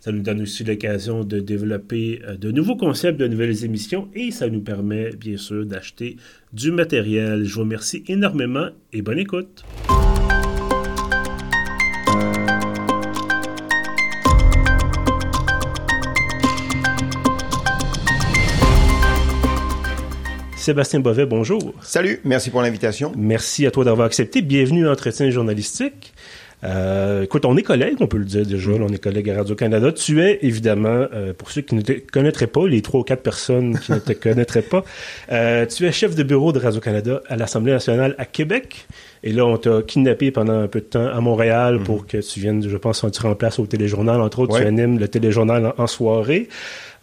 Ça 0.00 0.12
nous 0.12 0.22
donne 0.22 0.40
aussi 0.40 0.64
l'occasion 0.64 1.24
de 1.24 1.40
développer 1.40 2.22
euh, 2.26 2.34
de 2.34 2.50
nouveaux 2.50 2.76
concepts, 2.76 3.20
de 3.20 3.28
nouvelles 3.28 3.66
émissions 3.66 4.08
et 4.14 4.30
ça 4.30 4.48
nous 4.48 4.62
permet 4.62 5.10
bien 5.10 5.36
sûr 5.36 5.66
d'acheter 5.66 6.16
du 6.54 6.72
matériel. 6.72 7.44
Je 7.44 7.54
vous 7.54 7.60
remercie 7.60 8.02
énormément 8.08 8.70
et 8.94 9.02
bonne 9.02 9.18
écoute. 9.18 9.62
Sébastien 20.56 21.00
Bovet, 21.00 21.26
bonjour. 21.26 21.74
Salut, 21.82 22.20
merci 22.24 22.48
pour 22.48 22.62
l'invitation. 22.62 23.12
Merci 23.16 23.66
à 23.66 23.70
toi 23.70 23.84
d'avoir 23.84 24.06
accepté. 24.06 24.40
Bienvenue 24.40 24.88
à 24.88 24.92
Entretien 24.92 25.28
journalistique. 25.28 26.14
Euh, 26.62 27.22
écoute, 27.22 27.44
on 27.44 27.56
est 27.56 27.62
collègues, 27.62 27.96
on 28.00 28.06
peut 28.06 28.18
le 28.18 28.24
dire 28.24 28.44
déjà, 28.44 28.70
on 28.72 28.88
est 28.88 28.98
collègues 28.98 29.30
à 29.30 29.36
Radio-Canada. 29.36 29.92
Tu 29.92 30.22
es, 30.22 30.38
évidemment, 30.42 31.06
euh, 31.12 31.32
pour 31.32 31.50
ceux 31.50 31.62
qui 31.62 31.74
ne 31.74 31.80
te 31.80 31.92
connaîtraient 31.92 32.46
pas, 32.46 32.66
les 32.66 32.82
trois 32.82 33.00
ou 33.00 33.04
quatre 33.04 33.22
personnes 33.22 33.78
qui 33.78 33.92
ne 33.92 33.98
te 33.98 34.12
connaîtraient 34.20 34.62
pas, 34.62 34.84
euh, 35.32 35.66
tu 35.66 35.86
es 35.86 35.92
chef 35.92 36.14
de 36.14 36.22
bureau 36.22 36.52
de 36.52 36.58
Radio-Canada 36.58 37.22
à 37.28 37.36
l'Assemblée 37.36 37.72
nationale 37.72 38.14
à 38.18 38.26
Québec. 38.26 38.86
Et 39.22 39.32
là, 39.32 39.44
on 39.44 39.56
t'a 39.58 39.82
kidnappé 39.82 40.30
pendant 40.30 40.58
un 40.58 40.66
peu 40.66 40.80
de 40.80 40.86
temps 40.86 41.06
à 41.06 41.20
Montréal 41.20 41.80
pour 41.84 42.06
que 42.06 42.16
tu 42.18 42.40
viennes, 42.40 42.66
je 42.66 42.76
pense, 42.76 43.04
tu 43.12 43.20
remplaces 43.22 43.58
au 43.58 43.66
téléjournal. 43.66 44.20
Entre 44.20 44.38
autres, 44.40 44.58
tu 44.58 44.64
animes 44.64 44.98
le 44.98 45.08
téléjournal 45.08 45.74
en 45.76 45.86
soirée. 45.86 46.48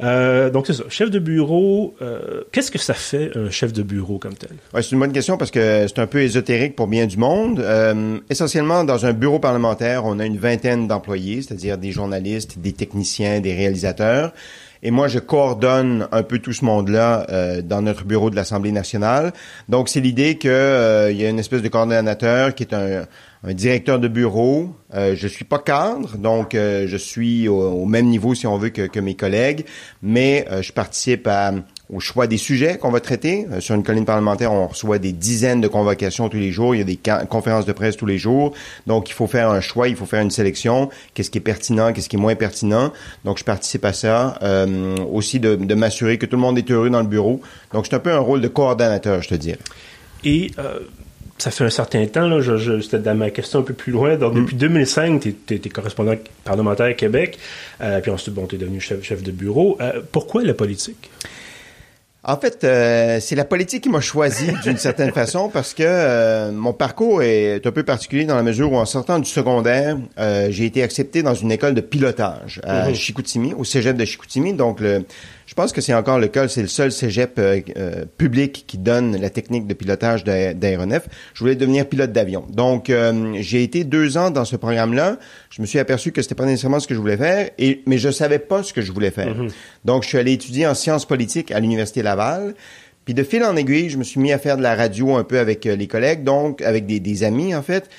Euh, 0.04 0.50
donc 0.52 0.68
c'est 0.68 0.74
ça, 0.74 0.84
chef 0.90 1.10
de 1.10 1.20
bureau, 1.20 1.96
euh, 2.02 2.44
qu'est-ce 2.52 2.70
que 2.70 2.78
ça 2.78 2.94
fait 2.94 3.32
un 3.36 3.50
chef 3.50 3.74
de 3.74 3.82
bureau 3.82 4.20
comme 4.20 4.36
tel? 4.36 4.52
Ouais, 4.74 4.84
c'est 4.84 4.92
une 4.92 5.00
bonne 5.00 5.12
question 5.12 5.38
parce 5.38 5.50
que 5.50 5.88
c'est 5.88 6.00
un 6.00 6.08
peu 6.08 6.22
ésotérique 6.22 6.76
pour 6.76 6.88
bien 6.88 7.08
du 7.08 7.18
monde. 7.18 7.60
Euh, 7.60 8.20
essentiellement, 8.30 8.84
dans 8.84 9.06
un 9.06 9.14
bureau 9.14 9.40
parlementaire, 9.40 10.06
on 10.06 10.20
a 10.20 10.26
une 10.26 10.38
vingtaine 10.38 10.88
d'employés, 10.88 11.42
c'est-à-dire 11.42 11.78
des 11.78 11.92
journalistes, 11.92 12.60
des 12.60 12.74
techniciens, 12.74 13.40
des 13.40 13.56
réalisateurs. 13.56 14.34
Et 14.84 14.92
moi, 14.92 15.08
je 15.08 15.20
coordonne 15.20 16.08
un 16.12 16.24
peu 16.24 16.40
tout 16.40 16.54
ce 16.54 16.64
monde-là 16.66 17.26
euh, 17.30 17.62
dans 17.62 17.82
notre 17.82 18.04
bureau 18.04 18.30
de 18.30 18.36
l'Assemblée 18.36 18.72
nationale. 18.72 19.34
Donc, 19.70 19.90
c'est 19.90 20.00
l'idée 20.00 20.38
qu'il 20.38 20.50
euh, 20.52 21.12
y 21.12 21.26
a 21.26 21.30
une 21.30 21.40
espèce 21.40 21.62
de 21.62 21.68
coordonnateur 21.68 22.54
qui 22.56 22.64
est 22.64 22.74
un, 22.74 23.06
un 23.44 23.54
directeur 23.54 24.00
de 24.00 24.08
bureau. 24.08 24.76
Euh, 24.94 25.16
je 25.16 25.28
suis 25.28 25.46
pas 25.46 25.60
cadre, 25.60 26.18
donc 26.18 26.56
euh, 26.56 26.86
je 26.88 26.98
suis 26.98 27.48
au, 27.48 27.86
même 27.86 28.08
niveau, 28.08 28.36
si 28.36 28.48
on 28.48 28.58
veut, 28.58 28.70
que, 28.70 28.88
que 28.88 29.00
mes 29.00 29.16
collègues, 29.16 29.66
mais 30.02 30.46
je 30.62 30.72
participe 30.72 31.28
à, 31.28 31.52
au 31.94 32.00
choix 32.00 32.28
des 32.28 32.38
sujets 32.38 32.78
qu'on 32.78 32.92
va 32.92 33.00
traiter. 33.00 33.48
Euh, 33.52 33.60
sur 33.60 33.76
une 33.76 33.84
colline 33.84 34.06
parlementaire, 34.06 34.52
on 34.52 34.68
reçoit 34.68 35.00
des 35.00 35.12
dizaines 35.12 35.62
de 35.62 35.68
convocations 35.68 36.30
tous 36.30 36.38
les 36.38 36.52
jours. 36.52 36.76
Il 36.76 36.80
y 36.80 36.82
a 36.82 36.84
des 36.84 37.00
conférences 37.30 37.66
de 37.66 37.72
presse 37.72 37.98
tous 37.98 38.06
les 38.06 38.18
jours. 38.18 38.54
Donc, 38.88 39.10
il 39.10 39.14
faut 39.14 39.28
faire 39.28 39.50
un 39.50 39.62
choix, 39.62 39.88
il 39.88 39.96
faut 39.96 40.06
faire 40.06 40.22
une 40.22 40.32
sélection. 40.32 40.90
Qu'est-ce 41.14 41.30
qui 41.30 41.38
est 41.38 41.42
pertinent, 41.42 41.94
qu'est-ce 41.94 42.10
qui 42.10 42.16
est 42.16 42.20
moins 42.20 42.36
pertinent. 42.36 42.92
Donc, 43.26 43.38
je 43.38 43.44
participe 43.44 43.86
à 43.86 43.94
ça. 43.94 44.38
Euh, 44.42 44.96
aussi 45.12 45.40
de, 45.40 45.56
de 45.56 45.76
m'assurer 45.76 46.18
que 46.18 46.26
tout 46.26 46.36
le 46.36 46.42
monde 46.42 46.58
est 46.58 46.70
heureux 46.72 46.90
dans 46.90 47.02
le 47.02 47.08
bureau. 47.08 47.42
Donc, 47.74 47.88
c'est 47.88 47.96
un 47.96 48.00
peu 48.00 48.12
un 48.12 48.20
rôle 48.20 48.42
de 48.42 48.48
coordonnateur, 48.48 49.22
je 49.22 49.30
te 49.30 49.36
dirais. 49.36 49.60
Et 50.24 50.52
euh, 50.60 50.80
ça 51.38 51.52
fait 51.52 51.64
un 51.64 51.70
certain 51.70 52.06
temps, 52.08 52.28
là, 52.28 52.42
je, 52.42 52.58
je, 52.58 52.82
c'était 52.82 53.00
dans 53.00 53.16
ma 53.16 53.30
question 53.30 53.60
un 53.60 53.64
peu 53.64 53.74
plus 53.74 53.92
loin. 53.92 54.16
Donc, 54.16 54.34
mm. 54.34 54.42
depuis 54.42 54.56
2005, 54.56 55.22
tu 55.22 55.54
es, 55.54 55.60
correspondant 55.70 56.16
parlementaire 56.44 56.88
à 56.88 56.94
Québec. 56.94 57.38
Euh, 57.82 58.00
puis 58.00 58.12
ensuite, 58.12 58.34
bon, 58.34 58.48
tu 58.48 58.56
es 58.56 58.58
devenu 58.58 58.80
chef, 58.80 59.04
chef 59.04 59.24
de 59.24 59.32
bureau. 59.32 59.78
Euh, 59.82 60.02
pourquoi 60.12 60.44
la 60.44 60.54
politique? 60.54 61.10
En 62.24 62.36
fait, 62.36 62.64
euh, 62.64 63.20
c'est 63.22 63.36
la 63.36 63.46
politique 63.46 63.84
qui 63.84 63.90
m'a 63.90 64.02
choisi 64.02 64.48
d'une 64.64 64.78
certaine 64.78 65.12
façon 65.12 65.50
parce 65.50 65.74
que 65.74 65.84
euh, 65.86 66.52
mon 66.52 66.74
parcours 66.74 67.24
est 67.24 67.66
un 67.66 67.72
peu 67.72 67.84
particulier 67.84 68.26
dans 68.26 68.36
la 68.36 68.44
mesure 68.44 68.72
où 68.72 68.78
en 68.78 68.86
sortant 68.86 69.20
du 69.20 69.30
secondaire, 69.30 69.98
euh, 70.20 70.48
j'ai 70.50 70.66
été 70.66 70.84
accepté 70.84 71.24
dans 71.24 71.36
une 71.36 71.52
école 71.52 71.74
de 71.74 71.82
pilotage 71.82 72.60
à 72.64 72.90
mm-hmm. 72.90 72.96
Chicoutimi, 72.96 73.54
au 73.54 73.64
cégep 73.64 73.96
de 73.96 74.04
Chicoutimi. 74.04 74.54
Donc, 74.54 74.80
le, 74.82 75.06
je 75.48 75.54
pense 75.54 75.72
que 75.72 75.80
c'est 75.80 75.94
encore 75.94 76.20
le 76.20 76.28
cas. 76.28 76.50
C'est 76.50 76.62
le 76.62 76.68
seul 76.68 76.92
cégep 76.92 77.40
euh, 77.40 77.62
euh, 77.78 78.06
public 78.18 78.66
qui 78.68 78.78
donne 78.78 79.16
la 79.16 79.30
technique 79.30 79.66
de 79.66 79.74
pilotage 79.74 80.26
d'aéronef. 80.26 81.08
Je 81.34 81.40
voulais 81.40 81.56
devenir 81.56 81.88
pilote 81.88 82.12
d'avion. 82.12 82.46
Donc, 82.52 82.90
euh, 82.90 83.34
j'ai 83.40 83.64
été 83.64 83.86
deux 83.86 84.18
ans 84.18 84.30
dans 84.30 84.44
ce 84.44 84.58
programme-là. 84.58 85.18
Je 85.50 85.62
me 85.62 85.66
suis 85.66 85.80
aperçu 85.80 86.12
que 86.12 86.22
c'était 86.22 86.36
pas 86.36 86.46
nécessairement 86.46 86.82
ce 86.82 86.88
que 86.88 86.94
je 86.94 87.00
voulais 87.00 87.16
faire, 87.16 87.50
et, 87.58 87.82
mais 87.88 87.98
je 87.98 88.12
savais 88.12 88.40
pas 88.40 88.62
ce 88.62 88.74
que 88.74 88.82
je 88.82 88.92
voulais 88.92 89.10
faire. 89.10 89.34
Mm-hmm. 89.34 89.52
Donc, 89.86 90.04
je 90.04 90.10
suis 90.10 90.18
allé 90.18 90.34
étudier 90.34 90.68
en 90.68 90.76
sciences 90.76 91.06
politiques 91.06 91.52
à 91.52 91.62
l'Université 91.62 92.04
Laval. 92.04 92.54
Puis 93.06 93.14
de 93.14 93.24
fil 93.24 93.42
en 93.46 93.56
aiguille, 93.56 93.90
je 93.90 93.98
me 93.98 94.04
suis 94.04 94.20
mis 94.20 94.34
à 94.34 94.38
faire 94.40 94.58
de 94.58 94.64
la 94.64 94.76
radio 94.76 95.16
un 95.16 95.24
peu 95.24 95.40
avec 95.40 95.64
les 95.64 95.88
collègues, 95.88 96.26
donc 96.26 96.62
avec 96.62 96.86
des, 96.86 97.00
des 97.00 97.24
amis 97.24 97.56
en 97.56 97.62
fait. 97.62 97.90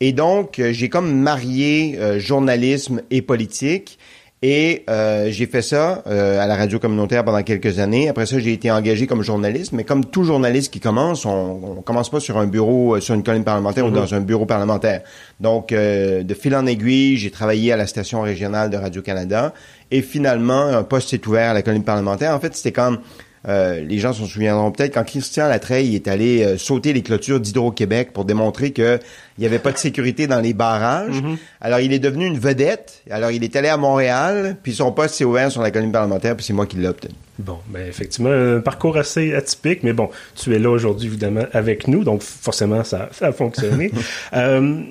Et 0.00 0.12
donc, 0.12 0.60
j'ai 0.72 0.88
comme 0.88 1.14
marié 1.14 1.96
journalisme 2.18 3.02
et 3.12 3.22
politique. 3.22 4.00
Et 4.40 4.84
euh, 4.88 5.30
j'ai 5.30 5.46
fait 5.46 5.62
ça 5.62 6.04
euh, 6.06 6.40
à 6.40 6.46
la 6.46 6.54
radio 6.54 6.78
communautaire 6.78 7.24
pendant 7.24 7.42
quelques 7.42 7.80
années. 7.80 8.08
Après 8.08 8.24
ça, 8.24 8.38
j'ai 8.38 8.52
été 8.52 8.70
engagé 8.70 9.08
comme 9.08 9.22
journaliste. 9.22 9.72
Mais 9.72 9.82
comme 9.82 10.04
tout 10.04 10.22
journaliste 10.22 10.72
qui 10.72 10.78
commence, 10.78 11.26
on, 11.26 11.78
on 11.78 11.82
commence 11.82 12.08
pas 12.08 12.20
sur 12.20 12.38
un 12.38 12.46
bureau, 12.46 12.94
euh, 12.94 13.00
sur 13.00 13.16
une 13.16 13.24
colline 13.24 13.42
parlementaire 13.42 13.84
ou 13.84 13.90
mm-hmm. 13.90 13.94
dans 13.94 14.14
un 14.14 14.20
bureau 14.20 14.46
parlementaire. 14.46 15.02
Donc, 15.40 15.70
de 15.70 16.34
fil 16.34 16.54
en 16.54 16.66
aiguille, 16.66 17.16
j'ai 17.16 17.30
travaillé 17.30 17.72
à 17.72 17.76
la 17.76 17.86
station 17.86 18.20
régionale 18.20 18.70
de 18.70 18.76
Radio-Canada. 18.76 19.54
Et 19.90 20.02
finalement, 20.02 20.62
un 20.62 20.82
poste 20.82 21.10
s'est 21.10 21.26
ouvert 21.26 21.50
à 21.50 21.54
la 21.54 21.62
colline 21.62 21.84
parlementaire. 21.84 22.34
En 22.34 22.40
fait, 22.40 22.54
c'était 22.54 22.72
comme 22.72 22.98
euh, 23.48 23.80
les 23.80 23.98
gens 23.98 24.12
s'en 24.12 24.26
souviendront 24.26 24.70
peut-être 24.70 24.94
quand 24.94 25.04
Christian 25.04 25.48
Latreille 25.48 25.94
est 25.94 26.06
allé 26.06 26.42
euh, 26.44 26.58
sauter 26.58 26.92
les 26.92 27.02
clôtures 27.02 27.40
d'Hydro-Québec 27.40 28.12
pour 28.12 28.24
démontrer 28.24 28.72
qu'il 28.72 29.00
n'y 29.38 29.46
avait 29.46 29.58
pas 29.58 29.72
de 29.72 29.78
sécurité 29.78 30.26
dans 30.26 30.40
les 30.40 30.52
barrages. 30.52 31.22
Mm-hmm. 31.22 31.36
Alors, 31.62 31.80
il 31.80 31.92
est 31.92 31.98
devenu 31.98 32.26
une 32.26 32.38
vedette. 32.38 33.02
Alors, 33.10 33.30
il 33.30 33.42
est 33.42 33.56
allé 33.56 33.68
à 33.68 33.76
Montréal, 33.76 34.56
puis 34.62 34.74
son 34.74 34.92
poste 34.92 35.14
s'est 35.14 35.24
ouvert 35.24 35.50
sur 35.50 35.62
la 35.62 35.70
colline 35.70 35.92
parlementaire, 35.92 36.36
puis 36.36 36.44
c'est 36.44 36.52
moi 36.52 36.66
qui 36.66 36.76
l'ai 36.76 36.88
obtenu. 36.88 37.14
Bon, 37.38 37.58
ben 37.68 37.86
effectivement, 37.86 38.30
un 38.30 38.60
parcours 38.60 38.96
assez 38.96 39.32
atypique, 39.32 39.82
mais 39.82 39.92
bon, 39.92 40.10
tu 40.34 40.54
es 40.54 40.58
là 40.58 40.70
aujourd'hui, 40.70 41.06
évidemment, 41.06 41.44
avec 41.52 41.86
nous, 41.86 42.04
donc 42.04 42.22
forcément, 42.22 42.82
ça, 42.84 43.08
ça 43.12 43.28
a 43.28 43.32
fonctionné. 43.32 43.92
euh, 44.34 44.82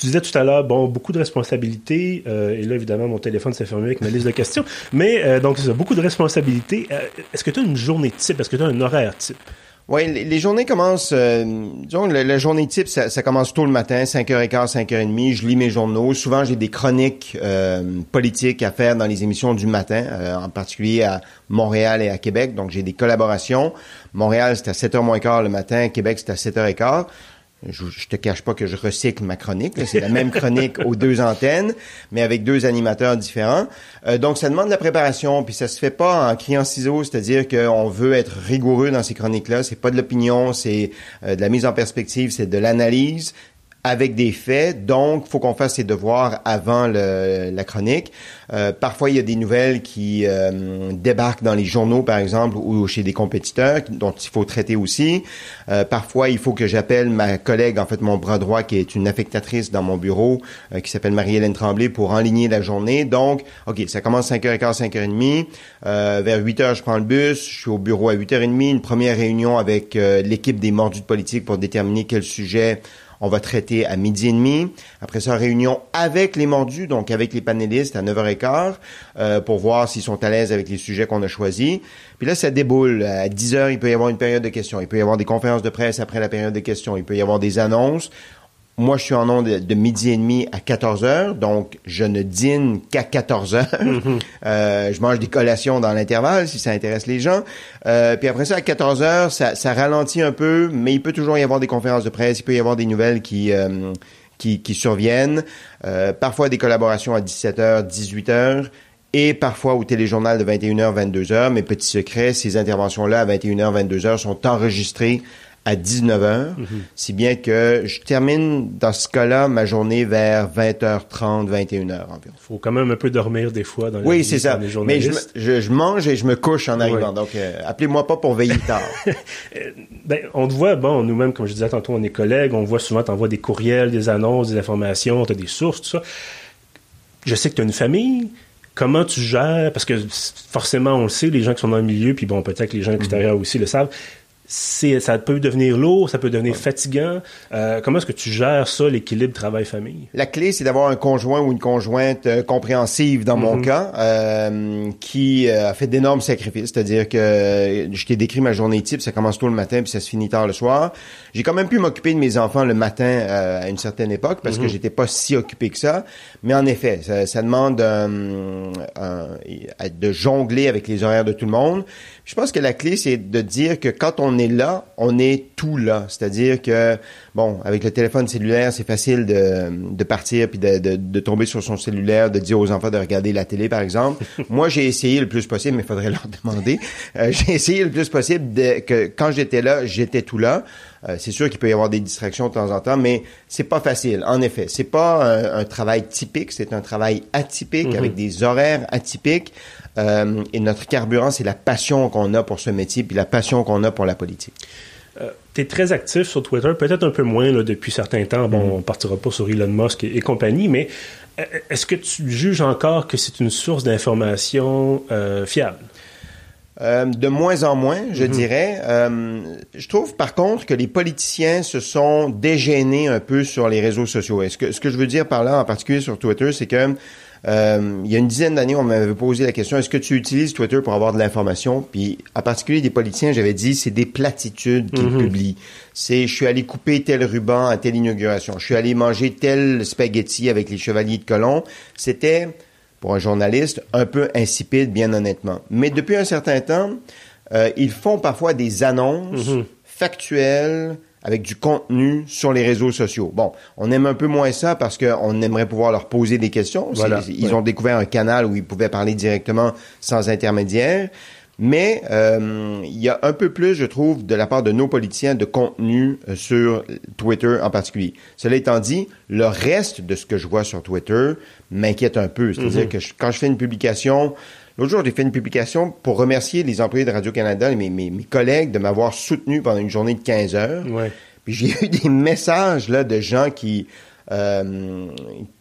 tu 0.00 0.06
disais 0.06 0.20
tout 0.22 0.36
à 0.36 0.44
l'heure, 0.44 0.64
bon, 0.64 0.88
beaucoup 0.88 1.12
de 1.12 1.18
responsabilités, 1.18 2.24
euh, 2.26 2.58
et 2.58 2.62
là, 2.62 2.74
évidemment, 2.74 3.06
mon 3.06 3.18
téléphone 3.18 3.52
s'est 3.52 3.66
fermé 3.66 3.84
avec 3.86 4.00
ma 4.00 4.08
liste 4.08 4.24
de 4.24 4.30
questions, 4.30 4.64
mais 4.94 5.22
euh, 5.22 5.40
donc, 5.40 5.58
c'est 5.58 5.74
beaucoup 5.74 5.94
de 5.94 6.00
responsabilités. 6.00 6.88
Euh, 6.90 7.00
est-ce 7.34 7.44
que 7.44 7.50
tu 7.50 7.60
as 7.60 7.62
une 7.62 7.76
journée 7.76 8.10
type? 8.10 8.40
Est-ce 8.40 8.48
que 8.48 8.56
tu 8.56 8.62
as 8.62 8.66
un 8.66 8.80
horaire 8.80 9.14
type? 9.18 9.36
Oui, 9.88 10.06
les, 10.06 10.38
journées 10.38 10.64
commencent, 10.64 11.12
disons, 11.12 12.06
la, 12.06 12.38
journée 12.38 12.68
type, 12.68 12.86
ça, 12.86 13.10
ça, 13.10 13.24
commence 13.24 13.52
tôt 13.52 13.64
le 13.64 13.72
matin, 13.72 14.04
5h15, 14.04 14.74
5h30, 14.74 15.34
je 15.34 15.46
lis 15.48 15.56
mes 15.56 15.68
journaux. 15.68 16.14
Souvent, 16.14 16.44
j'ai 16.44 16.54
des 16.54 16.68
chroniques 16.68 17.36
politiques 18.12 18.62
à 18.62 18.70
faire 18.70 18.94
dans 18.94 19.06
les 19.06 19.24
émissions 19.24 19.52
du 19.52 19.66
matin, 19.66 20.38
en 20.44 20.48
particulier 20.48 21.02
à 21.02 21.20
Montréal 21.48 22.02
et 22.02 22.08
à 22.08 22.18
Québec, 22.18 22.54
donc 22.54 22.70
j'ai 22.70 22.84
des 22.84 22.92
collaborations. 22.92 23.72
Montréal, 24.14 24.56
c'est 24.56 24.68
à 24.68 24.72
7h 24.74 25.02
moins 25.02 25.18
quart 25.18 25.42
le 25.42 25.48
matin, 25.48 25.88
Québec, 25.88 26.20
c'est 26.20 26.30
à 26.30 26.34
7h15. 26.34 27.06
Je, 27.68 27.84
je, 27.90 28.08
te 28.08 28.16
cache 28.16 28.40
pas 28.40 28.54
que 28.54 28.66
je 28.66 28.74
recycle 28.74 29.22
ma 29.22 29.36
chronique. 29.36 29.74
C'est 29.86 30.00
la 30.00 30.08
même 30.08 30.30
chronique 30.30 30.78
aux 30.84 30.96
deux 30.96 31.20
antennes, 31.20 31.74
mais 32.10 32.22
avec 32.22 32.42
deux 32.42 32.64
animateurs 32.64 33.18
différents. 33.18 33.66
Euh, 34.06 34.16
donc, 34.16 34.38
ça 34.38 34.48
demande 34.48 34.66
de 34.66 34.70
la 34.70 34.78
préparation, 34.78 35.42
puis 35.44 35.52
ça 35.52 35.68
se 35.68 35.78
fait 35.78 35.90
pas 35.90 36.30
en 36.30 36.36
criant 36.36 36.64
ciseaux, 36.64 37.04
c'est-à-dire 37.04 37.46
qu'on 37.46 37.88
veut 37.88 38.14
être 38.14 38.32
rigoureux 38.32 38.90
dans 38.90 39.02
ces 39.02 39.12
chroniques-là. 39.12 39.62
C'est 39.62 39.76
pas 39.76 39.90
de 39.90 39.96
l'opinion, 39.96 40.54
c'est 40.54 40.92
euh, 41.22 41.36
de 41.36 41.40
la 41.42 41.50
mise 41.50 41.66
en 41.66 41.74
perspective, 41.74 42.30
c'est 42.30 42.46
de 42.46 42.58
l'analyse 42.58 43.34
avec 43.84 44.14
des 44.14 44.32
faits. 44.32 44.84
Donc, 44.84 45.26
faut 45.26 45.38
qu'on 45.38 45.54
fasse 45.54 45.76
ses 45.76 45.84
devoirs 45.84 46.40
avant 46.44 46.86
le, 46.86 47.50
la 47.50 47.64
chronique. 47.64 48.12
Euh, 48.52 48.72
parfois, 48.72 49.10
il 49.10 49.16
y 49.16 49.18
a 49.18 49.22
des 49.22 49.36
nouvelles 49.36 49.80
qui 49.80 50.24
euh, 50.26 50.92
débarquent 50.92 51.42
dans 51.42 51.54
les 51.54 51.64
journaux, 51.64 52.02
par 52.02 52.18
exemple, 52.18 52.56
ou 52.56 52.86
chez 52.86 53.02
des 53.02 53.12
compétiteurs, 53.12 53.80
dont 53.88 54.12
il 54.12 54.28
faut 54.28 54.44
traiter 54.44 54.76
aussi. 54.76 55.22
Euh, 55.68 55.84
parfois, 55.84 56.28
il 56.28 56.38
faut 56.38 56.52
que 56.52 56.66
j'appelle 56.66 57.08
ma 57.08 57.38
collègue, 57.38 57.78
en 57.78 57.86
fait, 57.86 58.00
mon 58.02 58.18
bras 58.18 58.38
droit, 58.38 58.62
qui 58.62 58.76
est 58.76 58.94
une 58.94 59.08
affectatrice 59.08 59.70
dans 59.70 59.82
mon 59.82 59.96
bureau, 59.96 60.42
euh, 60.74 60.80
qui 60.80 60.90
s'appelle 60.90 61.12
Marie-Hélène 61.12 61.54
Tremblay, 61.54 61.88
pour 61.88 62.10
enligner 62.10 62.48
la 62.48 62.60
journée. 62.60 63.04
Donc, 63.04 63.42
OK, 63.66 63.82
ça 63.88 64.00
commence 64.02 64.30
5h15, 64.30 64.78
5h30. 64.78 65.46
vers 65.82 66.44
8h, 66.44 66.74
je 66.74 66.82
prends 66.82 66.98
le 66.98 67.04
bus. 67.04 67.48
Je 67.48 67.60
suis 67.60 67.70
au 67.70 67.78
bureau 67.78 68.10
à 68.10 68.14
8h30. 68.14 68.70
Une 68.70 68.82
première 68.82 69.16
réunion 69.16 69.56
avec 69.56 69.94
l'équipe 69.94 70.58
des 70.60 70.70
mordus 70.70 71.00
de 71.00 71.04
politique 71.04 71.44
pour 71.44 71.56
déterminer 71.56 72.04
quel 72.04 72.22
sujet 72.22 72.82
on 73.20 73.28
va 73.28 73.40
traiter 73.40 73.86
à 73.86 73.96
midi 73.96 74.28
et 74.28 74.32
demi. 74.32 74.72
Après 75.00 75.20
ça, 75.20 75.36
réunion 75.36 75.80
avec 75.92 76.36
les 76.36 76.46
mordus, 76.46 76.86
donc 76.86 77.10
avec 77.10 77.34
les 77.34 77.40
panélistes 77.40 77.96
à 77.96 78.02
9h15, 78.02 78.74
euh, 79.18 79.40
pour 79.40 79.58
voir 79.58 79.88
s'ils 79.88 80.02
sont 80.02 80.22
à 80.24 80.30
l'aise 80.30 80.52
avec 80.52 80.68
les 80.68 80.78
sujets 80.78 81.06
qu'on 81.06 81.22
a 81.22 81.28
choisis. 81.28 81.80
Puis 82.18 82.26
là, 82.26 82.34
ça 82.34 82.50
déboule. 82.50 83.02
À 83.02 83.28
10h, 83.28 83.72
il 83.72 83.78
peut 83.78 83.90
y 83.90 83.94
avoir 83.94 84.08
une 84.08 84.18
période 84.18 84.42
de 84.42 84.48
questions. 84.48 84.80
Il 84.80 84.88
peut 84.88 84.98
y 84.98 85.02
avoir 85.02 85.16
des 85.16 85.24
conférences 85.24 85.62
de 85.62 85.70
presse 85.70 86.00
après 86.00 86.20
la 86.20 86.28
période 86.28 86.54
de 86.54 86.60
questions. 86.60 86.96
Il 86.96 87.04
peut 87.04 87.16
y 87.16 87.22
avoir 87.22 87.38
des 87.38 87.58
annonces. 87.58 88.10
Moi, 88.80 88.96
je 88.96 89.04
suis 89.04 89.14
en 89.14 89.28
onde 89.28 89.46
de, 89.46 89.74
midi 89.74 90.08
et 90.08 90.16
demi 90.16 90.48
à 90.52 90.58
14 90.58 91.04
heures, 91.04 91.34
donc 91.34 91.78
je 91.84 92.02
ne 92.04 92.22
dîne 92.22 92.80
qu'à 92.90 93.02
14 93.02 93.54
heures. 93.54 93.66
Mm-hmm. 93.78 94.20
euh, 94.46 94.92
je 94.94 95.00
mange 95.02 95.18
des 95.18 95.26
collations 95.26 95.80
dans 95.80 95.92
l'intervalle, 95.92 96.48
si 96.48 96.58
ça 96.58 96.70
intéresse 96.70 97.06
les 97.06 97.20
gens. 97.20 97.42
Euh, 97.84 98.16
puis 98.16 98.26
après 98.26 98.46
ça, 98.46 98.56
à 98.56 98.62
14 98.62 99.02
heures, 99.02 99.32
ça, 99.32 99.54
ça, 99.54 99.74
ralentit 99.74 100.22
un 100.22 100.32
peu, 100.32 100.70
mais 100.72 100.94
il 100.94 101.02
peut 101.02 101.12
toujours 101.12 101.36
y 101.36 101.42
avoir 101.42 101.60
des 101.60 101.66
conférences 101.66 102.04
de 102.04 102.08
presse, 102.08 102.38
il 102.38 102.42
peut 102.42 102.54
y 102.54 102.58
avoir 102.58 102.74
des 102.74 102.86
nouvelles 102.86 103.20
qui... 103.20 103.52
Euh, 103.52 103.92
qui, 104.38 104.62
qui, 104.62 104.72
surviennent, 104.72 105.44
parfois 106.18 106.48
des 106.48 106.56
collaborations 106.56 107.14
à 107.14 107.20
17h, 107.20 107.86
18h, 107.86 108.70
et 109.12 109.34
parfois 109.34 109.74
au 109.74 109.84
téléjournal 109.84 110.38
de 110.38 110.50
21h, 110.50 110.94
22h. 110.94 111.52
Mes 111.52 111.62
petits 111.62 111.86
secrets, 111.86 112.32
ces 112.32 112.56
interventions-là 112.56 113.20
à 113.20 113.26
21h, 113.26 113.86
22h 113.86 114.16
sont 114.16 114.46
enregistrées 114.46 115.20
à 115.66 115.76
19h, 115.76 116.56
mhm. 116.56 116.66
si 116.96 117.12
bien 117.12 117.36
que 117.36 117.82
je 117.84 118.00
termine 118.00 118.78
dans 118.78 118.94
ce 118.94 119.08
cas-là 119.08 119.46
ma 119.46 119.66
journée 119.66 120.06
vers 120.06 120.48
20h30, 120.48 121.48
21h 121.48 122.04
environ. 122.04 122.18
Il 122.24 122.40
faut 122.40 122.58
quand 122.58 122.72
même 122.72 122.90
un 122.90 122.96
peu 122.96 123.10
dormir 123.10 123.52
des 123.52 123.62
fois 123.62 123.90
dans 123.90 124.00
les 124.00 124.06
Oui, 124.06 124.24
c'est 124.24 124.38
ça. 124.38 124.58
Mais 124.58 125.00
je, 125.00 125.60
je, 125.60 125.70
mange 125.70 126.08
et 126.08 126.16
je 126.16 126.24
me 126.24 126.34
couche 126.34 126.70
en 126.70 126.80
arrivant. 126.80 127.12
Donc, 127.12 127.34
euh, 127.34 127.60
appelez-moi 127.66 128.06
pas 128.06 128.16
pour 128.16 128.34
veiller 128.34 128.58
tard. 128.66 128.82
Euh, 129.56 129.70
ben, 130.04 130.20
on 130.34 130.46
te 130.46 130.52
voit, 130.52 130.76
bon, 130.76 131.02
nous-mêmes, 131.02 131.32
comme 131.32 131.46
je 131.46 131.52
disais 131.52 131.68
tantôt, 131.68 131.92
on 131.92 132.02
est 132.02 132.10
collègues, 132.10 132.54
on 132.54 132.62
voit 132.62 132.78
souvent, 132.78 133.02
t'envoies 133.02 133.28
des 133.28 133.38
courriels, 133.38 133.90
des 133.90 134.08
annonces, 134.08 134.50
des 134.50 134.58
informations, 134.58 135.26
tu 135.26 135.32
as 135.32 135.34
des 135.34 135.46
sources, 135.46 135.82
tout 135.82 135.88
ça. 135.88 136.02
Je 137.26 137.34
sais 137.34 137.50
que 137.50 137.56
tu 137.56 137.60
as 137.60 137.64
une 137.64 137.72
famille, 137.72 138.30
comment 138.74 139.04
tu 139.04 139.20
gères, 139.20 139.72
parce 139.72 139.84
que 139.84 139.94
forcément, 140.50 140.92
on 140.94 141.04
le 141.04 141.08
sait, 141.08 141.30
les 141.30 141.42
gens 141.42 141.54
qui 141.54 141.60
sont 141.60 141.68
dans 141.68 141.78
le 141.78 141.82
milieu, 141.82 142.14
puis 142.14 142.26
bon, 142.26 142.42
peut-être 142.42 142.70
que 142.70 142.76
les 142.76 142.82
gens 142.82 142.92
extérieurs 142.92 143.34
mhm. 143.34 143.40
aussi 143.40 143.58
le 143.58 143.66
savent, 143.66 143.88
ça 144.50 145.16
peut 145.18 145.38
devenir 145.38 145.78
lourd, 145.78 146.10
ça 146.10 146.18
peut 146.18 146.28
devenir 146.28 146.56
fatigant. 146.56 147.20
Euh, 147.52 147.80
comment 147.80 147.98
est-ce 147.98 148.06
que 148.06 148.12
tu 148.12 148.30
gères 148.30 148.66
ça, 148.66 148.88
l'équilibre 148.88 149.32
travail-famille? 149.32 150.08
La 150.12 150.26
clé, 150.26 150.50
c'est 150.50 150.64
d'avoir 150.64 150.90
un 150.90 150.96
conjoint 150.96 151.40
ou 151.40 151.52
une 151.52 151.60
conjointe 151.60 152.26
euh, 152.26 152.42
compréhensive, 152.42 153.24
dans 153.24 153.36
mon 153.36 153.56
mhm. 153.56 153.64
cas, 153.64 153.92
euh, 153.96 154.90
qui 154.98 155.48
a 155.48 155.72
fait 155.72 155.86
d'énormes 155.86 156.20
sacrifices. 156.20 156.72
C'est-à-dire 156.74 157.08
que 157.08 157.88
je 157.92 158.06
t'ai 158.06 158.16
décrit 158.16 158.40
ma 158.40 158.52
journée 158.52 158.82
type, 158.82 159.00
ça 159.00 159.12
commence 159.12 159.38
tôt 159.38 159.46
le 159.46 159.54
matin 159.54 159.82
puis 159.82 159.90
ça 159.90 160.00
se 160.00 160.08
finit 160.08 160.28
tard 160.28 160.48
le 160.48 160.52
soir. 160.52 160.92
J'ai 161.32 161.44
quand 161.44 161.54
même 161.54 161.68
pu 161.68 161.78
m'occuper 161.78 162.12
de 162.12 162.18
mes 162.18 162.36
enfants 162.36 162.64
le 162.64 162.74
matin 162.74 163.20
à 163.28 163.68
une 163.68 163.78
certaine 163.78 164.10
époque 164.10 164.40
parce 164.42 164.58
que 164.58 164.64
mhm. 164.64 164.68
j'étais 164.68 164.90
pas 164.90 165.06
si 165.06 165.36
occupé 165.36 165.70
que 165.70 165.78
ça. 165.78 166.04
Mais 166.42 166.54
en 166.54 166.66
effet, 166.66 167.00
ça, 167.02 167.24
ça 167.26 167.42
demande 167.42 167.76
de 167.76 168.72
jongler 170.12 170.66
avec 170.66 170.88
les 170.88 171.04
horaires 171.04 171.24
de 171.24 171.32
tout 171.32 171.44
le 171.44 171.52
monde. 171.52 171.84
Je 172.30 172.36
pense 172.36 172.52
que 172.52 172.60
la 172.60 172.72
clé, 172.72 172.96
c'est 172.96 173.16
de 173.16 173.40
dire 173.40 173.80
que 173.80 173.88
quand 173.88 174.20
on 174.20 174.38
est 174.38 174.46
là, 174.46 174.84
on 174.96 175.18
est 175.18 175.46
tout 175.56 175.76
là. 175.76 176.06
C'est-à-dire 176.08 176.62
que, 176.62 176.96
bon, 177.34 177.60
avec 177.64 177.84
le 177.84 177.90
téléphone 177.90 178.26
cellulaire, 178.28 178.72
c'est 178.72 178.86
facile 178.86 179.26
de, 179.26 179.70
de 179.70 180.04
partir 180.04 180.48
puis 180.48 180.58
de, 180.58 180.78
de, 180.78 180.96
de, 180.96 181.20
tomber 181.20 181.46
sur 181.46 181.62
son 181.62 181.76
cellulaire, 181.76 182.30
de 182.30 182.38
dire 182.38 182.58
aux 182.58 182.70
enfants 182.70 182.90
de 182.90 182.98
regarder 182.98 183.32
la 183.32 183.44
télé, 183.44 183.68
par 183.68 183.80
exemple. 183.80 184.24
Moi, 184.48 184.68
j'ai 184.68 184.86
essayé 184.86 185.20
le 185.20 185.28
plus 185.28 185.46
possible, 185.46 185.76
mais 185.76 185.82
il 185.82 185.86
faudrait 185.86 186.10
leur 186.10 186.26
demander. 186.42 186.78
Euh, 187.16 187.30
j'ai 187.32 187.52
essayé 187.52 187.84
le 187.84 187.90
plus 187.90 188.08
possible 188.08 188.52
de, 188.52 188.80
que 188.80 189.06
quand 189.06 189.30
j'étais 189.30 189.62
là, 189.62 189.86
j'étais 189.86 190.22
tout 190.22 190.38
là. 190.38 190.64
Euh, 191.08 191.16
c'est 191.18 191.32
sûr 191.32 191.48
qu'il 191.48 191.58
peut 191.58 191.68
y 191.68 191.72
avoir 191.72 191.88
des 191.88 192.00
distractions 192.00 192.48
de 192.48 192.54
temps 192.54 192.70
en 192.70 192.80
temps, 192.80 192.96
mais 192.96 193.22
c'est 193.48 193.64
pas 193.64 193.80
facile. 193.80 194.22
En 194.26 194.42
effet, 194.42 194.66
c'est 194.68 194.84
pas 194.84 195.24
un, 195.54 195.64
travail 195.64 196.06
typique, 196.08 196.52
c'est 196.52 196.72
un 196.72 196.80
travail 196.80 197.22
atypique 197.32 197.88
mm-hmm. 197.88 197.98
avec 197.98 198.14
des 198.14 198.42
horaires 198.42 198.86
atypiques. 198.90 199.52
Euh, 199.98 200.44
et 200.52 200.60
notre 200.60 200.86
carburant, 200.86 201.30
c'est 201.30 201.44
la 201.44 201.54
passion 201.54 202.08
qu'on 202.10 202.34
a 202.34 202.42
pour 202.42 202.60
ce 202.60 202.70
métier, 202.70 203.02
puis 203.02 203.16
la 203.16 203.24
passion 203.24 203.64
qu'on 203.64 203.82
a 203.84 203.90
pour 203.90 204.06
la 204.06 204.14
politique. 204.14 204.54
Euh, 205.20 205.30
tu 205.54 205.62
es 205.62 205.64
très 205.64 205.92
actif 205.92 206.28
sur 206.28 206.42
Twitter, 206.42 206.72
peut-être 206.78 207.04
un 207.04 207.10
peu 207.10 207.22
moins 207.22 207.50
là, 207.50 207.62
depuis 207.62 207.92
certains 207.92 208.24
temps. 208.24 208.48
Bon, 208.48 208.60
mm-hmm. 208.60 208.72
on 208.72 208.82
partira 208.82 209.16
pas 209.16 209.30
sur 209.30 209.48
Elon 209.48 209.68
Musk 209.68 210.04
et, 210.04 210.20
compagnie, 210.20 210.68
mais 210.68 210.88
euh, 211.38 211.44
est-ce 211.68 211.86
que 211.86 211.94
tu 211.94 212.30
juges 212.30 212.60
encore 212.60 213.06
que 213.06 213.16
c'est 213.16 213.40
une 213.40 213.50
source 213.50 213.84
d'information 213.84 215.02
fiable? 215.46 215.78
de 216.80 217.28
moins 217.28 217.62
en 217.64 217.76
moins, 217.76 218.00
je 218.14 218.24
mm-hmm. 218.24 218.28
dirais. 218.28 218.80
je 219.74 219.86
trouve 219.86 220.16
par 220.16 220.34
contre 220.34 220.64
que 220.64 220.72
les 220.72 220.86
politiciens 220.86 221.62
se 221.62 221.78
sont 221.78 222.30
dégénés 222.30 223.06
un 223.06 223.20
peu 223.20 223.44
sur 223.44 223.68
les 223.68 223.82
réseaux 223.82 224.06
sociaux. 224.06 224.40
Est-ce 224.40 224.56
que 224.56 224.72
ce 224.72 224.80
que 224.80 224.88
je 224.88 224.96
veux 224.96 225.06
dire 225.06 225.28
par 225.28 225.44
là, 225.44 225.58
en 225.58 225.64
particulier 225.66 226.00
sur 226.00 226.18
Twitter, 226.18 226.52
c'est 226.52 226.66
que 226.66 226.94
euh, 227.48 228.02
il 228.04 228.10
y 228.10 228.16
a 228.16 228.18
une 228.18 228.28
dizaine 228.28 228.54
d'années, 228.54 228.76
on 228.76 228.82
m'avait 228.82 229.14
posé 229.14 229.44
la 229.44 229.52
question 229.52 229.78
est-ce 229.78 229.88
que 229.88 229.96
tu 229.96 230.14
utilises 230.14 230.52
Twitter 230.52 230.80
pour 230.82 230.92
avoir 230.92 231.12
de 231.12 231.18
l'information? 231.18 231.80
Puis, 231.80 232.18
en 232.34 232.42
particulier 232.42 232.80
des 232.80 232.90
politiciens, 232.90 233.32
j'avais 233.32 233.54
dit 233.54 233.74
c'est 233.74 233.90
des 233.90 234.06
platitudes 234.06 234.90
qu'ils 234.90 235.08
mhm. 235.08 235.18
publient. 235.18 235.56
C'est 235.94 236.26
je 236.26 236.34
suis 236.34 236.46
allé 236.46 236.64
couper 236.64 237.02
tel 237.02 237.24
ruban 237.24 237.66
à 237.66 237.76
telle 237.78 237.96
inauguration, 237.96 238.58
je 238.58 238.64
suis 238.64 238.76
allé 238.76 238.94
manger 238.94 239.32
tel 239.32 239.86
spaghetti 239.86 240.50
avec 240.50 240.68
les 240.68 240.78
chevaliers 240.78 241.18
de 241.18 241.24
Colomb. 241.24 241.64
C'était 241.96 242.48
pour 243.00 243.14
un 243.14 243.18
journaliste 243.18 243.82
un 243.94 244.04
peu 244.04 244.28
insipide, 244.34 244.92
bien 244.92 245.12
honnêtement. 245.14 245.62
Mais 245.70 245.88
depuis 245.88 246.16
un 246.16 246.24
certain 246.24 246.60
temps, 246.60 246.90
euh, 247.52 247.70
ils 247.78 247.90
font 247.90 248.18
parfois 248.18 248.52
des 248.52 248.82
annonces 248.82 249.48
mhm. 249.48 249.64
factuelles 249.84 250.98
avec 251.22 251.42
du 251.42 251.56
contenu 251.56 252.24
sur 252.26 252.52
les 252.52 252.64
réseaux 252.64 252.92
sociaux. 252.92 253.30
Bon, 253.34 253.52
on 253.76 253.90
aime 253.90 254.06
un 254.06 254.14
peu 254.14 254.26
moins 254.26 254.52
ça 254.52 254.74
parce 254.74 254.96
qu'on 254.96 255.42
aimerait 255.42 255.68
pouvoir 255.68 255.92
leur 255.92 256.08
poser 256.08 256.38
des 256.38 256.50
questions. 256.50 256.92
ils 257.28 257.54
ont 257.54 257.62
découvert 257.62 257.98
un 257.98 258.06
canal 258.06 258.46
où 258.46 258.56
ils 258.56 258.64
pouvaient 258.64 258.88
parler 258.88 259.14
directement 259.14 259.72
sans 260.00 260.28
intermédiaire. 260.28 261.10
Mais 261.62 262.00
euh, 262.10 262.80
il 262.84 262.98
y 262.98 263.10
a 263.10 263.18
un 263.22 263.34
peu 263.34 263.52
plus, 263.52 263.74
je 263.74 263.84
trouve, 263.84 264.24
de 264.24 264.34
la 264.34 264.46
part 264.46 264.62
de 264.62 264.72
nos 264.72 264.88
politiciens 264.88 265.34
de 265.34 265.44
contenu 265.44 266.18
euh, 266.26 266.34
sur 266.34 266.84
Twitter 267.18 267.58
en 267.62 267.68
particulier. 267.68 268.14
Cela 268.38 268.56
étant 268.56 268.80
dit, 268.80 269.08
le 269.28 269.44
reste 269.44 270.00
de 270.00 270.14
ce 270.14 270.24
que 270.24 270.38
je 270.38 270.48
vois 270.48 270.64
sur 270.64 270.82
Twitter 270.82 271.32
m'inquiète 271.70 272.16
un 272.16 272.28
peu. 272.28 272.54
C'est-à-dire 272.54 272.86
mm-hmm. 272.86 272.88
que 272.88 273.14
quand 273.18 273.30
je 273.30 273.38
fais 273.38 273.46
une 273.46 273.58
publication, 273.58 274.34
L'autre 274.80 274.92
jour, 274.92 275.04
j'ai 275.04 275.10
fait 275.10 275.20
une 275.20 275.30
publication 275.30 275.90
pour 275.90 276.16
remercier 276.16 276.62
les 276.62 276.80
employés 276.80 277.04
de 277.04 277.10
Radio-Canada, 277.10 277.68
mes, 277.74 277.90
mes, 277.90 278.08
mes, 278.08 278.24
collègues, 278.24 278.70
de 278.70 278.78
m'avoir 278.78 279.12
soutenu 279.12 279.60
pendant 279.60 279.76
une 279.76 279.90
journée 279.90 280.14
de 280.14 280.22
15 280.22 280.54
heures. 280.54 280.86
Ouais. 280.86 281.12
Puis 281.44 281.52
j'ai 281.52 281.66
eu 281.84 281.88
des 281.90 282.08
messages 282.08 282.88
là 282.88 283.04
de 283.04 283.20
gens 283.20 283.50
qui, 283.50 283.88
euh, 284.30 285.08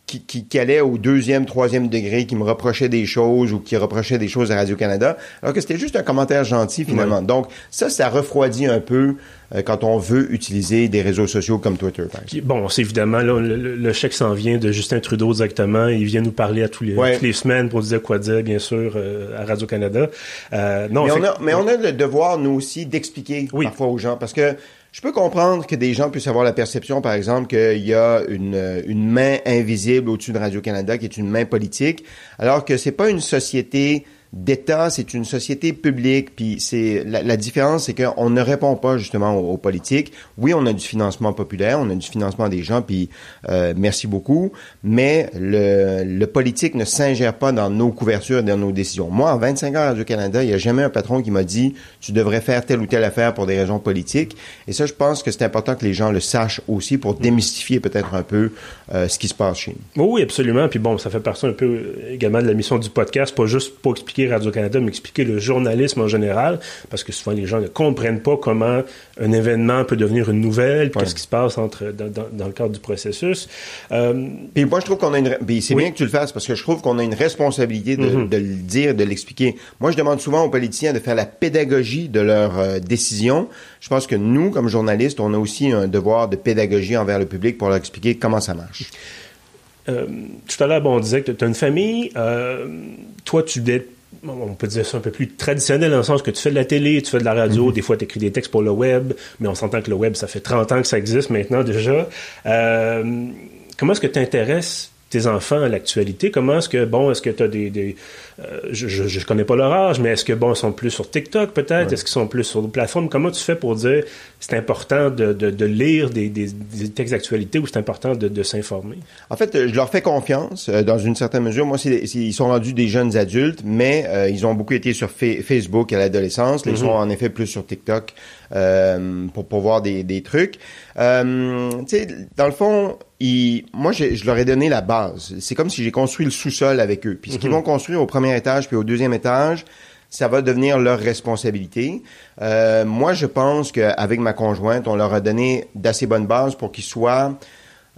qui, 0.09 0.21
qui, 0.21 0.45
qui, 0.45 0.57
allaient 0.57 0.81
au 0.81 0.97
deuxième, 0.97 1.45
troisième 1.45 1.87
degré, 1.87 2.25
qui 2.25 2.35
me 2.35 2.43
reprochaient 2.43 2.89
des 2.89 3.05
choses 3.05 3.53
ou 3.53 3.59
qui 3.59 3.77
reprochaient 3.77 4.17
des 4.17 4.27
choses 4.27 4.51
à 4.51 4.55
Radio-Canada, 4.55 5.17
alors 5.43 5.53
que 5.53 5.61
c'était 5.61 5.77
juste 5.77 5.95
un 5.95 6.01
commentaire 6.01 6.43
gentil 6.43 6.83
finalement. 6.83 7.21
Donc 7.21 7.47
ça, 7.69 7.89
ça 7.89 8.09
refroidit 8.09 8.65
un 8.65 8.79
peu 8.79 9.15
euh, 9.53 9.61
quand 9.61 9.83
on 9.83 9.99
veut 9.99 10.33
utiliser 10.33 10.87
des 10.87 11.03
réseaux 11.03 11.27
sociaux 11.27 11.59
comme 11.59 11.77
Twitter. 11.77 12.05
Par 12.11 12.23
exemple. 12.23 12.43
Bon, 12.45 12.69
c'est 12.69 12.81
évidemment, 12.81 13.19
là, 13.19 13.39
le, 13.39 13.93
chèque 13.93 14.13
s'en 14.13 14.33
vient 14.33 14.57
de 14.57 14.71
Justin 14.71 14.99
Trudeau 14.99 15.31
directement. 15.31 15.87
Il 15.87 16.05
vient 16.05 16.21
nous 16.21 16.31
parler 16.31 16.63
à 16.63 16.69
tous 16.69 16.83
les, 16.83 16.95
toutes 16.95 17.21
les 17.21 17.33
semaines 17.33 17.69
pour 17.69 17.81
dire 17.81 18.01
quoi 18.01 18.17
dire, 18.17 18.41
bien 18.41 18.59
sûr, 18.59 18.93
euh, 18.95 19.39
à 19.39 19.45
Radio-Canada. 19.45 20.07
Euh, 20.53 20.87
non, 20.89 21.05
mais, 21.05 21.11
on 21.11 21.23
a, 21.23 21.37
mais 21.39 21.53
on 21.53 21.67
a 21.67 21.77
le 21.77 21.91
devoir, 21.91 22.39
nous 22.39 22.51
aussi, 22.51 22.87
d'expliquer 22.87 23.47
parfois 23.63 23.87
aux 23.87 23.97
gens, 23.99 24.17
parce 24.17 24.33
que 24.33 24.55
je 24.91 25.01
peux 25.01 25.11
comprendre 25.11 25.67
que 25.67 25.75
des 25.75 25.93
gens 25.93 26.09
puissent 26.09 26.27
avoir 26.27 26.43
la 26.43 26.53
perception, 26.53 27.01
par 27.01 27.13
exemple, 27.13 27.47
qu'il 27.47 27.85
y 27.85 27.93
a 27.93 28.21
une, 28.27 28.83
une 28.87 29.09
main 29.09 29.37
invisible 29.45 30.09
au-dessus 30.09 30.33
de 30.33 30.39
Radio-Canada, 30.39 30.97
qui 30.97 31.05
est 31.05 31.17
une 31.17 31.29
main 31.29 31.45
politique, 31.45 32.03
alors 32.39 32.65
que 32.65 32.75
c'est 32.77 32.91
pas 32.91 33.09
une 33.09 33.19
société 33.19 34.05
d'État, 34.31 34.91
c'est 34.91 35.15
une 35.15 35.25
société 35.25 35.73
publique, 35.73 36.35
puis 36.35 36.59
c'est 36.59 37.03
la, 37.03 37.23
la, 37.23 37.35
différence, 37.35 37.85
c'est 37.85 37.95
qu'on 37.95 38.29
ne 38.29 38.41
répond 38.41 38.75
pas 38.75 38.97
justement 38.97 39.35
aux, 39.35 39.57
politiques. 39.57 40.13
Oui, 40.37 40.53
on 40.53 40.65
a 40.67 40.73
du 40.73 40.85
financement 40.85 41.33
populaire, 41.33 41.79
on 41.79 41.89
a 41.89 41.95
du 41.95 42.07
financement 42.07 42.47
des 42.47 42.61
gens, 42.61 42.83
puis 42.83 43.09
euh, 43.49 43.73
merci 43.75 44.05
beaucoup, 44.05 44.51
mais 44.83 45.31
le, 45.33 46.03
le 46.03 46.27
politique 46.27 46.75
ne 46.75 46.85
s'ingère 46.85 47.33
pas 47.33 47.51
dans 47.51 47.71
nos 47.71 47.89
couvertures, 47.89 48.43
dans 48.43 48.57
nos 48.57 48.71
décisions. 48.71 49.09
Moi, 49.09 49.31
en 49.31 49.37
25 49.37 49.75
ans 49.75 49.79
à 49.79 49.85
Radio-Canada, 49.87 50.43
il 50.43 50.47
n'y 50.47 50.53
a 50.53 50.59
jamais 50.59 50.83
un 50.83 50.89
patron 50.89 51.23
qui 51.23 51.31
m'a 51.31 51.43
dit 51.43 51.73
tu 51.99 52.11
devrais 52.11 52.41
faire 52.41 52.63
telle 52.63 52.81
ou 52.81 52.85
telle 52.85 53.03
affaire 53.03 53.33
pour 53.33 53.47
des 53.47 53.57
raisons 53.57 53.79
politiques. 53.79 54.37
Et 54.67 54.73
ça, 54.73 54.85
je 54.85 54.93
pense 54.93 55.23
que 55.23 55.31
c'est 55.31 55.43
important 55.43 55.75
que 55.75 55.85
les 55.85 55.93
gens 55.93 56.11
le 56.11 56.19
sachent 56.19 56.61
aussi 56.67 56.99
pour 56.99 57.15
démystifier 57.15 57.79
peut-être 57.79 58.13
un 58.13 58.23
peu 58.23 58.51
euh, 58.93 59.07
ce 59.07 59.17
qui 59.17 59.27
se 59.27 59.33
passe 59.33 59.57
chez 59.57 59.75
nous. 59.95 60.03
Oui, 60.03 60.21
absolument. 60.21 60.67
Puis 60.67 60.77
bon, 60.77 60.99
ça 60.99 61.09
fait 61.09 61.19
partie 61.19 61.47
un 61.47 61.53
peu 61.53 61.95
également 62.09 62.41
de 62.41 62.47
la 62.47 62.53
mission 62.53 62.77
du 62.77 62.89
podcast, 62.91 63.35
pas 63.35 63.47
juste 63.47 63.75
pour 63.79 63.93
expliquer 63.93 64.18
m'expliquer 64.19 64.33
Radio-Canada, 64.33 64.79
m'expliquer 64.79 65.23
le 65.23 65.39
journalisme 65.39 66.01
en 66.01 66.07
général, 66.07 66.59
parce 66.89 67.03
que 67.03 67.11
souvent 67.11 67.35
les 67.35 67.45
gens 67.45 67.59
ne 67.59 67.67
comprennent 67.67 68.21
pas 68.21 68.37
comment 68.37 68.81
un 69.19 69.31
événement 69.31 69.85
peut 69.85 69.95
devenir 69.95 70.29
une 70.29 70.41
nouvelle, 70.41 70.91
qu'est-ce 70.91 71.15
qui 71.15 71.21
se 71.21 71.27
passe 71.27 71.57
entre, 71.57 71.91
dans, 71.91 72.11
dans, 72.31 72.47
le 72.47 72.53
cadre 72.53 72.71
du 72.71 72.79
processus. 72.79 73.47
Euh, 73.91 74.27
puis 74.53 74.65
moi, 74.65 74.79
je 74.79 74.85
trouve 74.85 74.97
qu'on 74.97 75.13
a 75.13 75.19
une... 75.19 75.37
c'est 75.61 75.75
bien 75.75 75.91
que 75.91 75.97
tu 75.97 76.03
le 76.03 76.09
fasses, 76.09 76.31
parce 76.31 76.47
que 76.47 76.55
je 76.55 76.63
trouve 76.63 76.81
qu'on 76.81 76.99
a 76.99 77.03
une 77.03 77.13
responsabilité 77.13 77.97
de, 77.97 78.09
mm-hmm. 78.09 78.29
de, 78.29 78.37
le 78.37 78.55
dire, 78.55 78.95
de 78.95 79.03
l'expliquer. 79.03 79.55
Moi, 79.79 79.91
je 79.91 79.97
demande 79.97 80.19
souvent 80.19 80.43
aux 80.43 80.49
politiciens 80.49 80.93
de 80.93 80.99
faire 80.99 81.15
la 81.15 81.25
pédagogie 81.25 82.09
de 82.09 82.19
leurs 82.19 82.59
euh, 82.59 82.79
décisions. 82.79 83.47
Je 83.79 83.89
pense 83.89 84.07
que 84.07 84.15
nous, 84.15 84.51
comme 84.51 84.67
journalistes, 84.67 85.19
on 85.19 85.33
a 85.33 85.37
aussi 85.37 85.71
un 85.71 85.87
devoir 85.87 86.27
de 86.27 86.35
pédagogie 86.35 86.97
envers 86.97 87.19
le 87.19 87.25
public 87.25 87.57
pour 87.57 87.69
leur 87.69 87.77
expliquer 87.77 88.15
comment 88.15 88.41
ça 88.41 88.53
marche. 88.53 88.91
Euh, 89.89 90.05
tout 90.47 90.63
à 90.63 90.67
l'heure, 90.67 90.81
bon, 90.81 90.97
on 90.97 90.99
disait 90.99 91.21
que 91.21 91.31
tu 91.31 91.43
as 91.43 91.47
une 91.47 91.55
famille. 91.55 92.11
Euh, 92.15 92.67
toi, 93.25 93.43
tu 93.43 93.61
on 94.27 94.53
peut 94.55 94.67
dire 94.67 94.85
ça 94.85 94.97
un 94.97 95.01
peu 95.01 95.11
plus 95.11 95.29
traditionnel 95.29 95.91
dans 95.91 95.97
le 95.97 96.03
sens 96.03 96.21
que 96.21 96.31
tu 96.31 96.41
fais 96.41 96.49
de 96.49 96.55
la 96.55 96.65
télé, 96.65 97.01
tu 97.01 97.11
fais 97.11 97.19
de 97.19 97.25
la 97.25 97.33
radio, 97.33 97.69
mm-hmm. 97.69 97.73
des 97.73 97.81
fois 97.81 97.97
tu 97.97 98.05
écris 98.05 98.19
des 98.19 98.31
textes 98.31 98.51
pour 98.51 98.61
le 98.61 98.71
web, 98.71 99.13
mais 99.39 99.47
on 99.47 99.55
s'entend 99.55 99.81
que 99.81 99.89
le 99.89 99.95
web, 99.95 100.15
ça 100.15 100.27
fait 100.27 100.39
30 100.39 100.71
ans 100.71 100.81
que 100.81 100.87
ça 100.87 100.97
existe 100.97 101.29
maintenant 101.29 101.63
déjà. 101.63 102.07
Euh, 102.45 103.27
comment 103.77 103.93
est-ce 103.93 104.01
que 104.01 104.07
tu 104.07 104.19
intéresses 104.19 104.91
tes 105.09 105.27
enfants 105.27 105.61
à 105.61 105.69
l'actualité? 105.69 106.31
Comment 106.31 106.57
est-ce 106.57 106.69
que, 106.69 106.85
bon, 106.85 107.11
est-ce 107.11 107.21
que 107.21 107.29
tu 107.29 107.43
as 107.43 107.47
des... 107.47 107.69
des 107.69 107.95
euh, 108.39 108.59
je, 108.71 108.87
je, 108.87 109.25
connais 109.25 109.43
pas 109.43 109.55
leur 109.55 109.71
âge, 109.71 109.99
mais 109.99 110.09
est-ce 110.09 110.23
que, 110.23 110.33
bon, 110.33 110.53
ils 110.53 110.55
sont 110.55 110.71
plus 110.71 110.91
sur 110.91 111.09
TikTok 111.09 111.51
peut-être? 111.51 111.91
Est-ce 111.91 112.03
qu'ils 112.03 112.11
sont 112.11 112.27
plus 112.27 112.43
sur 112.43 112.61
des 112.61 112.69
plateformes? 112.69 113.09
Comment 113.09 113.31
tu 113.31 113.43
fais 113.43 113.55
pour 113.55 113.75
dire 113.75 114.03
c'est 114.39 114.55
important 114.55 115.09
de, 115.09 115.33
de, 115.33 115.49
de 115.49 115.65
lire 115.65 116.09
des, 116.09 116.29
des, 116.29 116.47
des, 116.47 116.89
textes 116.89 117.13
d'actualité 117.13 117.59
ou 117.59 117.67
c'est 117.67 117.77
important 117.77 118.15
de, 118.15 118.27
de 118.27 118.43
s'informer? 118.43 118.97
En 119.29 119.35
fait, 119.35 119.67
je 119.67 119.75
leur 119.75 119.89
fais 119.89 120.01
confiance 120.01 120.69
euh, 120.69 120.83
dans 120.83 120.97
une 120.97 121.15
certaine 121.15 121.43
mesure. 121.43 121.65
Moi, 121.65 121.77
c'est, 121.77 122.03
ils 122.03 122.33
sont 122.33 122.47
rendus 122.47 122.73
des 122.73 122.87
jeunes 122.87 123.17
adultes, 123.17 123.61
mais 123.65 124.05
euh, 124.07 124.29
ils 124.29 124.45
ont 124.45 124.53
beaucoup 124.53 124.73
été 124.73 124.93
sur 124.93 125.09
Facebook 125.11 125.91
à 125.91 125.97
l'adolescence. 125.97 126.63
Ils 126.65 126.73
mm-hmm. 126.73 126.77
sont 126.77 126.89
en 126.89 127.09
effet 127.09 127.29
plus 127.29 127.47
sur 127.47 127.65
TikTok 127.65 128.13
euh, 128.53 129.27
pour, 129.33 129.45
pour 129.45 129.59
voir 129.61 129.81
des, 129.81 130.03
des 130.03 130.21
trucs. 130.21 130.55
Euh, 130.97 131.71
tu 131.81 131.97
sais, 131.97 132.07
dans 132.35 132.45
le 132.45 132.51
fond, 132.51 132.97
moi, 133.73 133.91
je, 133.91 134.15
je, 134.15 134.25
leur 134.25 134.37
ai 134.37 134.45
donné 134.45 134.69
la 134.69 134.81
base. 134.81 135.35
C'est 135.39 135.55
comme 135.55 135.69
si 135.69 135.83
j'ai 135.83 135.91
construit 135.91 136.25
le 136.25 136.31
sous-sol 136.31 136.79
avec 136.79 137.05
eux. 137.05 137.17
Puis 137.21 137.31
ce 137.31 137.37
qu'ils 137.37 137.49
mhm. 137.49 137.57
vont 137.57 137.61
construire 137.61 138.01
au 138.01 138.05
premier 138.05 138.28
étage 138.35 138.67
puis 138.67 138.75
au 138.75 138.83
deuxième 138.83 139.13
étage, 139.13 139.65
ça 140.09 140.27
va 140.27 140.41
devenir 140.41 140.79
leur 140.79 140.99
responsabilité. 140.99 142.01
Euh, 142.41 142.83
moi, 142.83 143.13
je 143.13 143.25
pense 143.25 143.71
qu'avec 143.71 144.19
ma 144.19 144.33
conjointe, 144.33 144.87
on 144.87 144.95
leur 144.95 145.13
a 145.13 145.21
donné 145.21 145.67
d'assez 145.75 146.07
bonnes 146.07 146.25
bases 146.25 146.55
pour 146.55 146.71
qu'ils 146.71 146.83
soient 146.83 147.35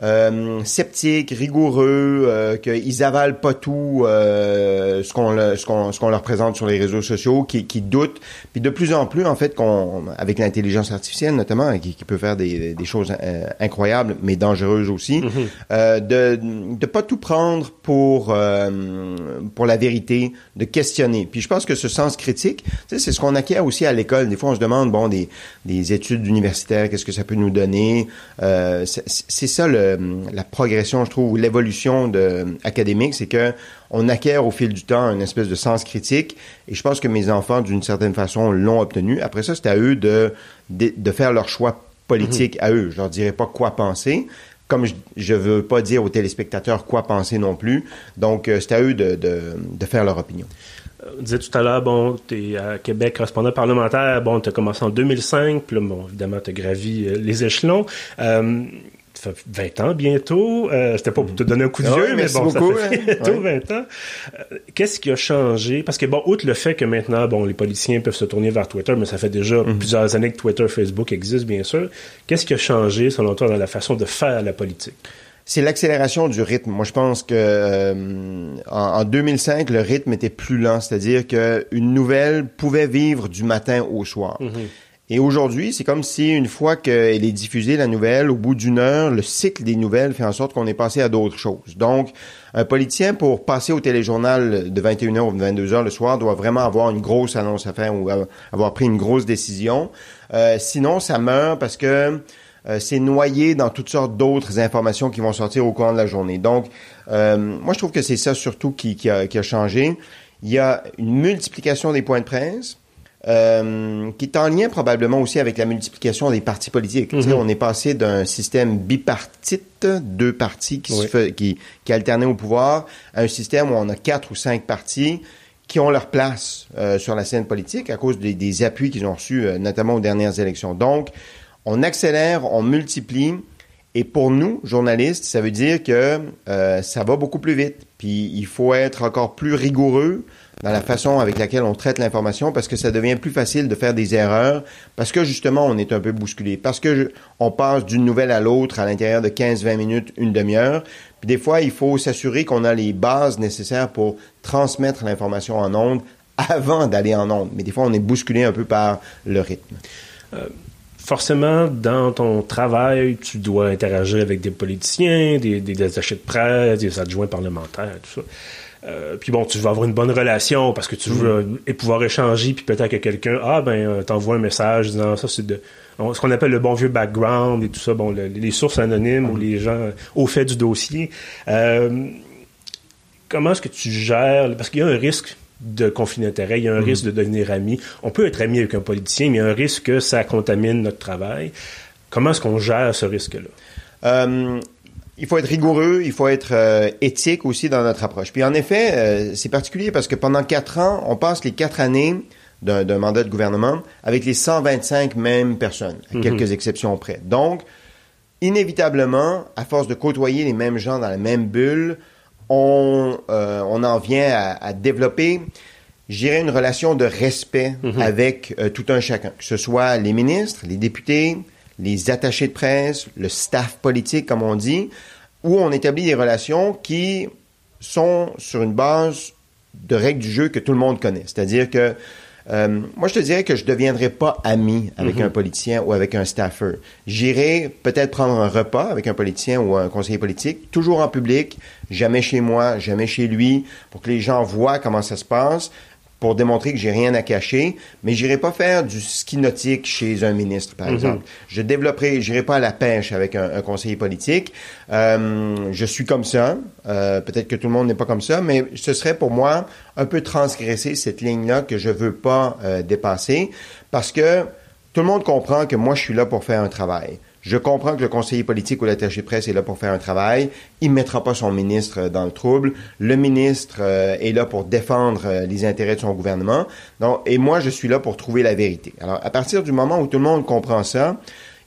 euh, 0.04 0.64
sceptiques, 0.64 1.32
rigoureux, 1.32 2.26
euh, 2.28 2.58
qu'ils 2.58 3.04
avalent 3.04 3.40
pas 3.40 3.54
tout 3.54 4.04
euh, 4.06 5.04
ce 5.04 5.14
qu'on 5.14 5.36
ce 5.56 5.66
qu'on 5.66 5.92
ce 5.92 6.00
qu'on 6.00 6.10
leur 6.10 6.22
présente 6.22 6.56
sur 6.56 6.66
les 6.66 6.80
réseaux 6.80 7.02
sociaux, 7.02 7.44
qui, 7.44 7.66
qui 7.66 7.82
doutent. 7.82 8.20
Puis 8.52 8.62
de 8.62 8.70
plus 8.70 8.94
en 8.94 9.06
plus, 9.06 9.26
en 9.26 9.36
fait, 9.36 9.56
qu'on 9.56 10.06
avec 10.18 10.40
l'intelligence 10.40 10.92
artificielle 10.92 11.36
notamment, 11.36 11.78
qui, 11.78 11.94
qui 11.94 12.06
peut 12.06 12.18
faire 12.18 12.36
des, 12.36 12.74
des 12.74 12.86
choses 12.86 13.14
euh, 13.22 13.46
incroyables, 13.60 14.16
mais 14.24 14.36
dangereuses 14.36 14.90
aussi, 14.90 15.22
mm-hmm. 15.22 15.30
euh, 15.72 16.00
de 16.00 16.40
de 16.42 16.86
pas 16.86 17.04
tout 17.04 17.18
prendre 17.18 17.72
pour 17.84 18.36
pour 19.56 19.66
la 19.66 19.78
vérité, 19.78 20.34
de 20.56 20.66
questionner. 20.66 21.28
Puis 21.32 21.42
je 21.42 21.48
pense 21.48 21.66
que 21.66 21.76
ce 21.76 21.88
sens 21.88 22.18
critique, 22.18 22.66
c'est 22.88 23.00
ce 23.00 23.20
qu'on 23.20 23.36
acquiert 23.36 23.66
aussi 23.66 23.86
à 23.86 23.94
l'école. 23.94 24.30
Des 24.30 24.36
fois, 24.36 24.52
on 24.52 24.56
se 24.56 24.60
demande 24.60 24.92
bon 24.92 25.08
des 25.08 25.30
des 25.66 25.94
études 25.94 26.26
universitaires, 26.26 26.90
qu'est-ce 26.90 27.06
que 27.06 27.12
ça 27.12 27.24
peut 27.24 27.36
nous 27.36 27.50
donner? 27.50 28.08
C'est 28.86 29.48
ça 29.48 29.68
le 29.68 29.91
la 30.34 30.44
progression, 30.44 31.06
je 31.06 31.10
trouve, 31.10 31.32
ou 31.32 31.36
l'évolution 31.36 32.08
de, 32.08 32.58
académique, 32.64 33.14
c'est 33.14 33.28
que 33.28 33.54
on 33.90 34.10
acquiert 34.10 34.46
au 34.46 34.52
fil 34.52 34.74
du 34.74 34.84
temps 34.84 35.12
une 35.12 35.22
espèce 35.22 35.48
de 35.48 35.56
sens 35.56 35.84
critique. 35.84 36.38
Et 36.68 36.76
je 36.76 36.82
pense 36.82 37.00
que 37.00 37.08
mes 37.08 37.30
enfants, 37.30 37.62
d'une 37.62 37.84
certaine 37.84 38.14
façon, 38.14 38.52
l'ont 38.52 38.80
obtenu. 38.80 39.22
Après 39.22 39.44
ça, 39.44 39.56
c'est 39.56 39.68
à 39.68 39.76
eux 39.76 39.96
de, 39.96 40.34
de, 40.70 41.12
faire 41.12 41.34
leur 41.34 41.50
choix 41.50 41.84
politique 42.08 42.58
mm-hmm. 42.58 42.66
à 42.66 42.72
eux. 42.72 42.90
Je 42.92 42.98
leur 42.98 43.10
dirai 43.10 43.32
pas 43.32 43.46
quoi 43.46 43.76
penser. 43.76 44.28
Comme 44.68 44.86
je 45.18 45.34
ne 45.34 45.40
veux 45.40 45.64
pas 45.64 45.82
dire 45.82 46.02
aux 46.02 46.10
téléspectateurs 46.10 46.86
quoi 46.86 47.04
penser 47.04 47.38
non 47.38 47.56
plus. 47.56 47.84
Donc, 48.16 48.48
euh, 48.48 48.62
c'est 48.62 48.72
à 48.74 48.82
eux 48.82 48.94
de, 48.94 49.16
de, 49.16 49.58
de 49.58 49.86
faire 49.86 50.06
leur 50.06 50.18
opinion. 50.18 50.48
Euh, 51.04 51.10
on 51.20 51.22
disait 51.22 51.40
tout 51.40 51.58
à 51.58 51.62
l'heure, 51.62 51.82
bon, 51.82 52.16
tu 52.28 52.54
es 52.54 52.58
à 52.58 52.78
Québec 52.78 53.16
correspondant 53.18 53.52
parlementaire, 53.52 54.22
bon, 54.22 54.40
tu 54.40 54.50
as 54.50 54.52
commencé 54.52 54.84
en 54.84 54.90
2005, 54.90 55.64
puis 55.64 55.76
là, 55.76 55.82
bon, 55.82 56.08
évidemment, 56.08 56.40
tu 56.44 56.52
as 56.52 56.54
gravi 56.54 57.08
euh, 57.08 57.18
les 57.18 57.44
échelons. 57.44 57.86
Euh, 58.20 58.64
ça 59.14 59.32
fait 59.34 59.72
20 59.78 59.80
ans 59.82 59.94
bientôt. 59.94 60.72
Euh, 60.72 60.98
C'était 60.98 61.12
pas 61.12 61.22
pour 61.22 61.36
te 61.36 61.44
donner 61.44 61.66
un 61.66 61.70
coup 61.70 61.84
de 61.84 61.88
ah 61.88 61.96
vieux, 61.96 62.16
mais 62.16 62.28
bon, 62.34 62.50
ça 62.50 62.60
fait 62.60 62.96
hein. 62.96 63.02
bientôt 63.06 63.42
20 63.42 63.72
ans. 63.72 63.86
Euh, 64.40 64.58
qu'est-ce 64.74 65.00
qui 65.00 65.12
a 65.12 65.16
changé? 65.16 65.84
Parce 65.84 65.98
que, 65.98 66.06
bon, 66.06 66.22
outre 66.26 66.46
le 66.46 66.54
fait 66.54 66.76
que 66.76 66.86
maintenant, 66.86 67.28
bon, 67.28 67.46
les 67.46 67.54
politiciens 67.54 68.02
peuvent 68.02 68.16
se 68.16 68.26
tourner 68.26 68.50
vers 68.50 68.68
Twitter, 68.68 68.96
mais 68.98 69.06
ça 69.06 69.18
fait 69.18 69.30
déjà 69.30 69.58
mhm. 69.58 69.78
plusieurs 69.78 70.16
années 70.16 70.32
que 70.32 70.38
Twitter, 70.38 70.68
Facebook 70.68 71.12
existent, 71.12 71.48
bien 71.48 71.64
sûr. 71.64 71.90
Qu'est-ce 72.28 72.46
qui 72.46 72.54
a 72.54 72.58
changé, 72.58 73.10
selon 73.10 73.36
toi, 73.36 73.48
dans 73.48 73.58
la 73.58 73.68
façon 73.68 73.96
de 73.96 74.06
faire 74.06 74.42
la 74.42 74.54
politique? 74.54 74.96
C'est 75.46 75.62
l'accélération 75.62 76.30
du 76.30 76.42
rythme. 76.42 76.72
Moi, 76.72 76.86
je 76.86 76.92
pense 76.92 77.24
que 77.24 77.34
euh, 77.36 78.56
en, 78.70 79.04
2005, 79.04 79.70
le 79.70 79.82
rythme 79.82 80.14
était 80.14 80.30
plus 80.30 80.58
lent, 80.58 80.80
c'est-à-dire 80.80 81.28
qu'une 81.28 81.94
nouvelle 81.94 82.46
pouvait 82.46 82.88
vivre 82.88 83.28
du 83.28 83.44
matin 83.44 83.84
au 83.84 84.06
soir. 84.06 84.38
Mhm. 84.40 84.52
Et 85.14 85.20
aujourd'hui, 85.20 85.74
c'est 85.74 85.84
comme 85.84 86.04
si 86.04 86.32
une 86.32 86.48
fois 86.48 86.78
qu'elle 86.78 87.26
est 87.26 87.34
diffusée, 87.34 87.76
la 87.76 87.88
nouvelle, 87.88 88.32
au 88.32 88.36
bout 88.38 88.56
d'une 88.56 88.80
heure, 88.80 89.10
le 89.10 89.22
cycle 89.22 89.62
des 89.62 89.76
nouvelles 89.76 90.14
fait 90.14 90.24
en 90.24 90.32
sorte 90.32 90.54
qu'on 90.54 90.66
est 90.68 90.74
passé 90.74 91.02
à 91.02 91.10
d'autres 91.10 91.38
choses. 91.38 91.76
Donc, 91.76 92.14
un 92.54 92.64
politicien, 92.64 93.14
pour 93.14 93.44
passer 93.44 93.74
au 93.74 93.82
téléjournal 93.82 94.72
de 94.72 94.82
21h 94.82 95.20
ou 95.20 95.38
22h 95.38 95.84
le 95.84 95.90
soir, 95.90 96.18
doit 96.18 96.34
vraiment 96.34 96.62
avoir 96.62 96.92
une 96.92 97.02
grosse 97.02 97.36
annonce 97.36 97.68
à 97.68 97.74
faire 97.74 97.94
ou 97.94 98.10
avoir 98.54 98.74
pris 98.74 98.86
une 98.86 98.96
grosse 98.96 99.26
décision. 99.26 99.92
Euh, 100.34 100.56
sinon, 100.60 101.02
ça 101.02 101.20
meurt 101.20 101.60
parce 101.60 101.76
que 101.76 102.22
euh, 102.70 102.80
c'est 102.80 103.00
noyé 103.00 103.54
dans 103.54 103.70
toutes 103.70 103.90
sortes 103.90 104.16
d'autres 104.16 104.60
informations 104.60 105.10
qui 105.10 105.20
vont 105.20 105.34
sortir 105.34 105.68
au 105.68 105.74
cours 105.74 105.92
de 105.92 105.98
la 105.98 106.08
journée. 106.08 106.38
Donc, 106.38 106.68
euh, 107.10 107.36
moi, 107.36 107.74
je 107.74 107.80
trouve 107.80 107.92
que 107.92 108.02
c'est 108.02 108.16
ça 108.16 108.34
surtout 108.34 108.72
qui, 108.72 108.96
qui, 108.96 109.10
a, 109.10 109.28
qui 109.28 109.38
a 109.38 109.44
changé. 109.44 109.98
Il 110.42 110.50
y 110.50 110.58
a 110.58 110.84
une 110.98 111.16
multiplication 111.16 111.92
des 111.92 112.02
points 112.02 112.22
de 112.22 112.26
presse. 112.26 112.78
Euh, 113.28 114.12
qui 114.18 114.26
est 114.26 114.36
en 114.36 114.48
lien 114.48 114.68
probablement 114.68 115.22
aussi 115.22 115.40
avec 115.40 115.60
la 115.60 115.66
multiplication 115.66 116.32
des 116.32 116.42
partis 116.42 116.72
politiques. 116.72 117.14
Mhm. 117.14 117.34
On 117.34 117.48
est 117.48 117.56
passé 117.56 117.94
d'un 117.94 118.26
système 118.26 118.80
bipartite, 118.80 119.86
deux 119.86 120.34
partis 120.34 120.82
qui, 120.82 120.94
se 120.94 121.06
fait, 121.06 121.32
qui, 121.34 121.60
qui 121.86 121.94
alternaient 121.94 122.26
au 122.26 122.34
pouvoir, 122.34 122.88
à 123.14 123.22
un 123.22 123.28
système 123.28 123.72
où 123.72 123.76
on 123.76 123.90
a 123.90 123.96
quatre 123.96 124.32
ou 124.32 124.36
cinq 124.36 124.64
partis 124.64 125.22
qui 125.68 125.80
ont 125.80 125.92
leur 125.92 126.08
place 126.08 126.66
euh, 126.80 126.98
sur 126.98 127.14
la 127.14 127.24
scène 127.24 127.46
politique 127.46 127.92
à 127.92 127.98
cause 127.98 128.18
des, 128.18 128.34
des 128.34 128.64
appuis 128.64 128.90
qu'ils 128.90 129.06
ont 129.06 129.14
reçus, 129.14 129.46
euh, 129.46 129.60
notamment 129.60 129.94
aux 129.94 130.00
dernières 130.00 130.40
élections. 130.40 130.74
Donc, 130.74 131.10
on 131.64 131.84
accélère, 131.84 132.52
on 132.52 132.64
multiplie, 132.64 133.36
et 133.94 134.04
pour 134.04 134.32
nous, 134.32 134.62
journalistes, 134.64 135.26
ça 135.26 135.42
veut 135.42 135.52
dire 135.52 135.84
que 135.84 136.22
ça 136.46 137.04
va 137.04 137.18
beaucoup 137.18 137.40
plus 137.40 137.56
vite. 137.56 137.86
Puis 137.98 138.32
il 138.34 138.46
faut 138.46 138.74
être 138.74 139.04
encore 139.04 139.36
plus 139.36 139.54
rigoureux 139.54 140.26
dans 140.64 140.72
la 140.72 140.82
façon 140.82 141.20
avec 141.20 141.38
laquelle 141.38 141.64
on 141.64 141.74
traite 141.74 141.98
l'information 141.98 142.52
parce 142.52 142.68
que 142.68 142.76
ça 142.76 142.92
devient 142.92 143.16
plus 143.16 143.32
facile 143.32 143.68
de 143.68 143.76
faire 143.76 143.94
des 143.94 144.16
erreurs 144.16 144.64
parce 144.96 145.12
que 145.12 145.24
justement 145.24 145.66
on 145.66 145.78
est 145.78 145.92
un 145.92 146.00
peu 146.00 146.12
bousculé 146.12 146.58
parce 146.58 146.80
que 146.80 147.12
on 147.40 147.52
passe 147.52 147.86
d'une 147.86 148.06
nouvelle 148.06 148.32
à 148.32 148.40
l'autre 148.40 148.80
à 148.80 148.86
l'intérieur 148.86 149.22
de 149.22 149.30
15-20 149.30 149.78
minutes, 149.78 150.14
une 150.18 150.34
demi-heure. 150.34 150.84
Puis 151.20 151.28
des 151.28 151.38
fois, 151.38 151.62
il 151.62 151.72
faut 151.72 151.98
s'assurer 151.98 152.46
qu'on 152.46 152.64
a 152.64 152.74
les 152.74 152.94
bases 152.94 153.38
nécessaires 153.40 153.90
pour 153.90 154.18
transmettre 154.42 155.06
l'information 155.06 155.58
en 155.58 155.74
ondes 155.76 156.02
avant 156.38 156.88
d'aller 156.88 157.14
en 157.16 157.30
ondes. 157.30 157.50
Mais 157.54 157.64
des 157.64 157.72
fois, 157.72 157.84
on 157.86 157.94
est 157.94 158.00
bousculé 158.00 158.44
un 158.44 158.52
peu 158.52 158.66
par 158.66 159.00
le 159.26 159.42
rythme. 159.42 159.76
Euh, 160.34 160.48
forcément, 161.04 161.68
dans 161.68 162.12
ton 162.12 162.42
travail, 162.42 163.18
tu 163.18 163.38
dois 163.38 163.68
interagir 163.70 164.22
avec 164.22 164.42
des 164.42 164.52
politiciens, 164.52 165.38
des, 165.38 165.60
des, 165.60 165.74
des 165.74 166.00
achats 166.00 166.16
de 166.16 166.20
presse, 166.20 166.80
des 166.80 167.00
adjoints 167.00 167.28
parlementaires, 167.28 167.98
tout 168.04 168.22
ça. 168.22 168.28
Euh, 168.84 169.16
puis 169.18 169.32
bon, 169.32 169.46
tu 169.46 169.60
veux 169.60 169.68
avoir 169.68 169.86
une 169.86 169.94
bonne 169.94 170.10
relation 170.10 170.74
parce 170.74 170.88
que 170.88 170.96
tu 170.96 171.10
veux 171.12 171.60
mm. 171.68 171.74
pouvoir 171.74 172.04
échanger, 172.04 172.54
puis 172.54 172.66
peut-être 172.66 172.90
que 172.90 172.96
quelqu'un, 172.98 173.40
ah 173.44 173.62
ben, 173.62 173.74
euh, 173.74 174.02
t'envoie 174.04 174.36
un 174.36 174.40
message 174.40 174.92
disant 174.92 175.16
ça, 175.16 175.28
c'est 175.28 175.46
de 175.46 175.62
ce 176.00 176.20
qu'on 176.20 176.32
appelle 176.32 176.50
le 176.50 176.58
bon 176.58 176.74
vieux 176.74 176.88
background 176.88 177.64
et 177.64 177.70
tout 177.70 177.80
ça, 177.80 177.94
bon, 177.94 178.10
les 178.12 178.52
sources 178.52 178.80
anonymes 178.80 179.30
ou 179.30 179.34
mm. 179.34 179.40
les 179.40 179.60
gens 179.60 179.90
au 180.16 180.26
fait 180.26 180.46
du 180.46 180.56
dossier. 180.56 181.12
Euh, 181.48 182.08
comment 183.30 183.52
est-ce 183.52 183.62
que 183.62 183.70
tu 183.70 183.92
gères, 183.92 184.56
parce 184.58 184.70
qu'il 184.70 184.80
y 184.80 184.84
a 184.84 184.88
un 184.88 184.98
risque 184.98 185.38
de 185.62 185.90
conflit 185.90 186.24
d'intérêt, 186.24 186.60
il 186.60 186.64
y 186.64 186.68
a 186.68 186.74
un 186.76 186.82
mm. 186.82 186.86
risque 186.86 187.06
de 187.06 187.12
devenir 187.12 187.52
ami. 187.52 187.80
On 188.04 188.12
peut 188.12 188.26
être 188.26 188.42
ami 188.42 188.60
avec 188.60 188.74
un 188.74 188.82
politicien, 188.82 189.30
mais 189.30 189.38
il 189.38 189.38
y 189.38 189.42
a 189.42 189.48
un 189.48 189.54
risque 189.54 189.84
que 189.84 190.00
ça 190.00 190.24
contamine 190.24 190.82
notre 190.82 191.00
travail. 191.00 191.52
Comment 192.10 192.32
est-ce 192.32 192.42
qu'on 192.42 192.60
gère 192.60 192.94
ce 192.94 193.06
risque-là? 193.06 193.50
il 195.22 195.28
faut 195.28 195.38
être 195.38 195.48
rigoureux, 195.48 196.02
il 196.04 196.12
faut 196.12 196.28
être 196.28 196.50
euh, 196.52 196.90
éthique 197.00 197.46
aussi 197.46 197.70
dans 197.70 197.84
notre 197.84 198.04
approche. 198.04 198.34
Puis 198.34 198.44
en 198.44 198.56
effet, 198.56 198.92
euh, 198.94 199.36
c'est 199.36 199.50
particulier 199.50 199.92
parce 199.92 200.08
que 200.08 200.16
pendant 200.16 200.44
quatre 200.44 200.80
ans, 200.80 201.04
on 201.08 201.16
passe 201.16 201.44
les 201.44 201.52
quatre 201.52 201.80
années 201.80 202.16
d'un 202.64 202.98
mandat 202.98 203.24
de 203.24 203.30
gouvernement 203.30 203.82
avec 204.04 204.26
les 204.26 204.34
125 204.34 205.16
mêmes 205.16 205.58
personnes, 205.58 205.98
à 206.12 206.18
mhm. 206.18 206.24
quelques 206.24 206.52
exceptions 206.52 206.96
près. 206.98 207.20
Donc, 207.24 207.62
inévitablement, 208.42 209.46
à 209.56 209.66
force 209.66 209.88
de 209.88 209.94
côtoyer 209.94 210.44
les 210.44 210.54
mêmes 210.54 210.78
gens 210.78 211.00
dans 211.00 211.10
la 211.10 211.18
même 211.18 211.48
bulle, 211.48 211.98
on, 212.50 213.18
euh, 213.30 213.62
on 213.68 213.84
en 213.84 214.00
vient 214.00 214.30
à, 214.32 214.64
à 214.64 214.74
développer 214.74 215.42
j'irais 216.12 216.42
une 216.42 216.50
relation 216.50 216.94
de 216.94 217.06
respect 217.06 217.76
avec 218.00 218.54
euh, 218.60 218.70
tout 218.70 218.86
un 218.90 219.00
chacun, 219.00 219.30
que 219.30 219.44
ce 219.44 219.58
soit 219.58 219.98
les 219.98 220.14
ministres, 220.14 220.66
les 220.68 220.78
députés, 220.78 221.38
les 221.80 222.12
attachés 222.12 222.48
de 222.48 222.54
presse, 222.54 223.08
le 223.16 223.30
staff 223.30 223.78
politique, 223.78 224.28
comme 224.28 224.44
on 224.44 224.56
dit, 224.56 224.90
où 225.44 225.58
on 225.58 225.72
établit 225.72 226.06
des 226.06 226.14
relations 226.14 226.74
qui 226.74 227.28
sont 227.80 228.34
sur 228.38 228.62
une 228.62 228.74
base 228.74 229.32
de 229.74 229.96
règles 229.96 230.20
du 230.20 230.30
jeu 230.30 230.50
que 230.50 230.60
tout 230.60 230.74
le 230.74 230.78
monde 230.78 231.00
connaît. 231.00 231.24
C'est-à-dire 231.26 231.70
que 231.70 231.96
euh, 232.50 232.82
moi, 232.96 233.08
je 233.08 233.14
te 233.14 233.20
dirais 233.20 233.44
que 233.44 233.56
je 233.56 233.64
ne 233.64 233.68
deviendrai 233.68 234.10
pas 234.10 234.38
ami 234.44 234.92
avec 234.98 235.20
un 235.22 235.30
politicien 235.30 235.82
ou 235.82 235.94
avec 235.94 236.16
un 236.16 236.26
staffer. 236.26 236.74
J'irai 237.06 237.76
peut-être 237.84 238.12
prendre 238.12 238.40
un 238.40 238.48
repas 238.48 238.86
avec 238.86 239.08
un 239.08 239.14
politicien 239.14 239.60
ou 239.60 239.76
un 239.76 239.90
conseiller 239.90 240.18
politique, 240.18 240.72
toujours 240.72 241.02
en 241.02 241.08
public, 241.08 241.60
jamais 241.90 242.22
chez 242.22 242.42
moi, 242.42 242.80
jamais 242.80 243.08
chez 243.08 243.28
lui, 243.28 243.66
pour 243.90 244.02
que 244.02 244.10
les 244.10 244.22
gens 244.22 244.44
voient 244.44 244.80
comment 244.80 245.02
ça 245.02 245.16
se 245.16 245.26
passe 245.26 245.72
pour 246.22 246.36
démontrer 246.36 246.72
que 246.72 246.78
j'ai 246.78 246.92
rien 246.92 247.16
à 247.16 247.24
cacher, 247.24 247.76
mais 248.04 248.14
j'irai 248.14 248.38
pas 248.38 248.52
faire 248.52 248.84
du 248.84 249.02
ski 249.02 249.38
nautique 249.38 249.88
chez 249.88 250.24
un 250.24 250.34
ministre, 250.34 250.76
par 250.76 250.88
exemple. 250.88 251.26
Je 251.48 251.64
développerai, 251.64 252.22
j'irai 252.22 252.44
pas 252.44 252.58
à 252.58 252.60
la 252.60 252.72
pêche 252.72 253.12
avec 253.12 253.36
un, 253.36 253.50
un 253.52 253.62
conseiller 253.64 253.96
politique. 253.96 254.54
Euh, 254.92 255.70
je 255.72 255.86
suis 255.86 256.06
comme 256.06 256.24
ça. 256.24 256.58
Euh, 256.88 257.22
Peut-être 257.22 257.48
que 257.48 257.56
tout 257.56 257.66
le 257.66 257.74
monde 257.74 257.88
n'est 257.88 257.96
pas 257.96 258.06
comme 258.06 258.22
ça, 258.22 258.40
mais 258.40 258.66
ce 258.76 258.94
serait 258.94 259.18
pour 259.18 259.32
moi 259.32 259.66
un 259.98 260.06
peu 260.06 260.22
transgresser 260.22 260.94
cette 260.94 261.22
ligne-là 261.22 261.64
que 261.64 261.80
je 261.80 261.90
veux 261.90 262.14
pas 262.14 262.56
euh, 262.64 262.84
dépasser, 262.84 263.50
parce 263.90 264.12
que 264.12 264.44
tout 264.94 265.02
le 265.02 265.08
monde 265.08 265.24
comprend 265.24 265.66
que 265.66 265.76
moi 265.76 265.96
je 265.96 266.02
suis 266.02 266.14
là 266.14 266.28
pour 266.28 266.44
faire 266.44 266.62
un 266.62 266.70
travail. 266.70 267.18
Je 267.42 267.58
comprends 267.58 267.96
que 267.96 268.02
le 268.02 268.08
conseiller 268.08 268.44
politique 268.44 268.82
ou 268.82 268.86
l'attaché 268.86 269.22
presse 269.22 269.48
est 269.48 269.54
là 269.54 269.64
pour 269.64 269.78
faire 269.78 269.92
un 269.92 269.98
travail. 269.98 270.50
Il 270.80 270.90
ne 270.90 270.94
mettra 270.94 271.24
pas 271.24 271.34
son 271.34 271.52
ministre 271.52 272.00
euh, 272.00 272.10
dans 272.10 272.26
le 272.26 272.32
trouble. 272.32 272.74
Le 273.00 273.16
ministre 273.16 273.78
euh, 273.80 274.16
est 274.20 274.32
là 274.32 274.46
pour 274.46 274.64
défendre 274.64 275.24
euh, 275.26 275.46
les 275.46 275.66
intérêts 275.66 275.96
de 275.96 276.02
son 276.02 276.14
gouvernement. 276.14 276.68
Donc, 277.00 277.22
et 277.26 277.38
moi, 277.38 277.60
je 277.60 277.70
suis 277.70 277.88
là 277.88 278.00
pour 278.00 278.16
trouver 278.16 278.44
la 278.44 278.54
vérité. 278.54 278.94
Alors, 279.02 279.20
à 279.24 279.30
partir 279.30 279.64
du 279.64 279.72
moment 279.72 280.00
où 280.00 280.08
tout 280.08 280.18
le 280.18 280.24
monde 280.24 280.46
comprend 280.46 280.84
ça, 280.84 281.18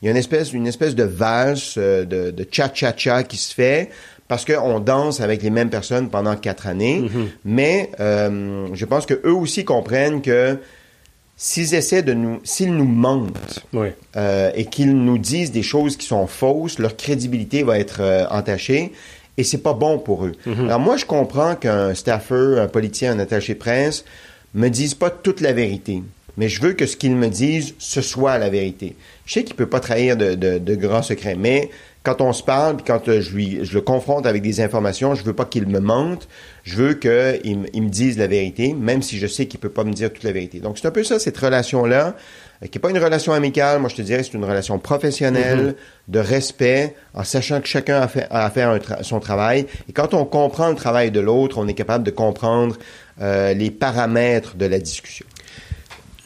il 0.00 0.06
y 0.06 0.08
a 0.08 0.10
une 0.10 0.16
espèce, 0.16 0.52
une 0.52 0.66
espèce 0.66 0.94
de 0.94 1.04
valse, 1.04 1.78
de, 1.78 2.04
de 2.04 2.46
cha-cha-cha 2.50 3.22
qui 3.22 3.36
se 3.36 3.54
fait 3.54 3.90
parce 4.28 4.44
qu'on 4.44 4.80
danse 4.80 5.20
avec 5.20 5.42
les 5.42 5.50
mêmes 5.50 5.70
personnes 5.70 6.08
pendant 6.08 6.36
quatre 6.36 6.66
années. 6.66 7.02
Mm-hmm. 7.02 7.26
Mais 7.44 7.90
euh, 8.00 8.68
je 8.72 8.84
pense 8.84 9.06
que 9.06 9.14
eux 9.24 9.34
aussi 9.34 9.64
comprennent 9.64 10.22
que 10.22 10.58
s'ils 11.36 11.74
essaient 11.74 12.02
de 12.02 12.12
nous, 12.14 12.40
s'ils 12.44 12.74
nous 12.74 12.84
mentent 12.86 13.60
Oui. 13.72 13.88
euh, 14.16 14.50
et 14.54 14.66
qu'ils 14.66 14.92
nous 14.96 15.18
disent 15.18 15.50
des 15.52 15.62
choses 15.62 15.96
qui 15.96 16.06
sont 16.06 16.26
fausses, 16.26 16.78
leur 16.78 16.96
crédibilité 16.96 17.62
va 17.62 17.78
être 17.78 18.00
euh, 18.00 18.24
entachée 18.30 18.92
et 19.36 19.42
c'est 19.44 19.58
pas 19.58 19.72
bon 19.72 19.98
pour 19.98 20.24
eux. 20.26 20.32
Alors 20.46 20.78
moi, 20.78 20.96
je 20.96 21.04
comprends 21.06 21.56
qu'un 21.56 21.92
staffer, 21.94 22.58
un 22.60 22.68
politicien, 22.68 23.12
un 23.12 23.18
attaché 23.18 23.54
de 23.54 23.58
presse 23.58 24.04
me 24.54 24.68
dise 24.68 24.94
pas 24.94 25.10
toute 25.10 25.40
la 25.40 25.52
vérité, 25.52 26.04
mais 26.36 26.48
je 26.48 26.60
veux 26.62 26.72
que 26.74 26.86
ce 26.86 26.96
qu'ils 26.96 27.16
me 27.16 27.26
disent, 27.26 27.74
ce 27.78 28.00
soit 28.00 28.38
la 28.38 28.48
vérité. 28.48 28.94
Je 29.26 29.32
sais 29.34 29.42
qu'il 29.42 29.56
peut 29.56 29.66
pas 29.66 29.80
trahir 29.80 30.16
de, 30.16 30.36
de, 30.36 30.58
de 30.58 30.74
grands 30.76 31.02
secrets, 31.02 31.34
mais 31.34 31.68
quand 32.04 32.20
on 32.20 32.32
se 32.32 32.42
parle, 32.42 32.76
puis 32.76 32.84
quand 32.84 33.08
euh, 33.08 33.20
je, 33.20 33.34
lui, 33.34 33.64
je 33.64 33.74
le 33.74 33.80
confronte 33.80 34.26
avec 34.26 34.42
des 34.42 34.60
informations, 34.60 35.14
je 35.16 35.24
veux 35.24 35.32
pas 35.32 35.46
qu'il 35.46 35.66
me 35.66 35.80
mente, 35.80 36.28
je 36.62 36.76
veux 36.76 36.94
qu'il 36.94 37.58
me, 37.58 37.66
il 37.72 37.82
me 37.82 37.88
dise 37.88 38.18
la 38.18 38.26
vérité, 38.28 38.74
même 38.74 39.02
si 39.02 39.18
je 39.18 39.26
sais 39.26 39.46
qu'il 39.46 39.58
peut 39.58 39.70
pas 39.70 39.84
me 39.84 39.92
dire 39.92 40.12
toute 40.12 40.22
la 40.22 40.32
vérité. 40.32 40.60
Donc 40.60 40.78
c'est 40.78 40.86
un 40.86 40.90
peu 40.92 41.02
ça, 41.02 41.18
cette 41.18 41.38
relation-là, 41.38 42.14
euh, 42.62 42.66
qui 42.66 42.78
est 42.78 42.80
pas 42.80 42.90
une 42.90 42.98
relation 42.98 43.32
amicale, 43.32 43.80
moi 43.80 43.88
je 43.88 43.96
te 43.96 44.02
dirais 44.02 44.22
c'est 44.22 44.34
une 44.34 44.44
relation 44.44 44.78
professionnelle, 44.78 45.76
de 46.08 46.18
respect, 46.20 46.94
en 47.14 47.24
sachant 47.24 47.60
que 47.62 47.66
chacun 47.66 48.00
a, 48.02 48.06
fait, 48.08 48.26
a 48.30 48.44
à 48.44 48.50
faire 48.50 48.76
tra- 48.76 49.02
son 49.02 49.18
travail. 49.18 49.66
Et 49.88 49.92
quand 49.92 50.12
on 50.12 50.26
comprend 50.26 50.68
le 50.68 50.76
travail 50.76 51.10
de 51.10 51.20
l'autre, 51.20 51.56
on 51.58 51.66
est 51.68 51.74
capable 51.74 52.04
de 52.04 52.10
comprendre 52.10 52.76
euh, 53.22 53.54
les 53.54 53.70
paramètres 53.70 54.56
de 54.56 54.66
la 54.66 54.78
discussion. 54.78 55.24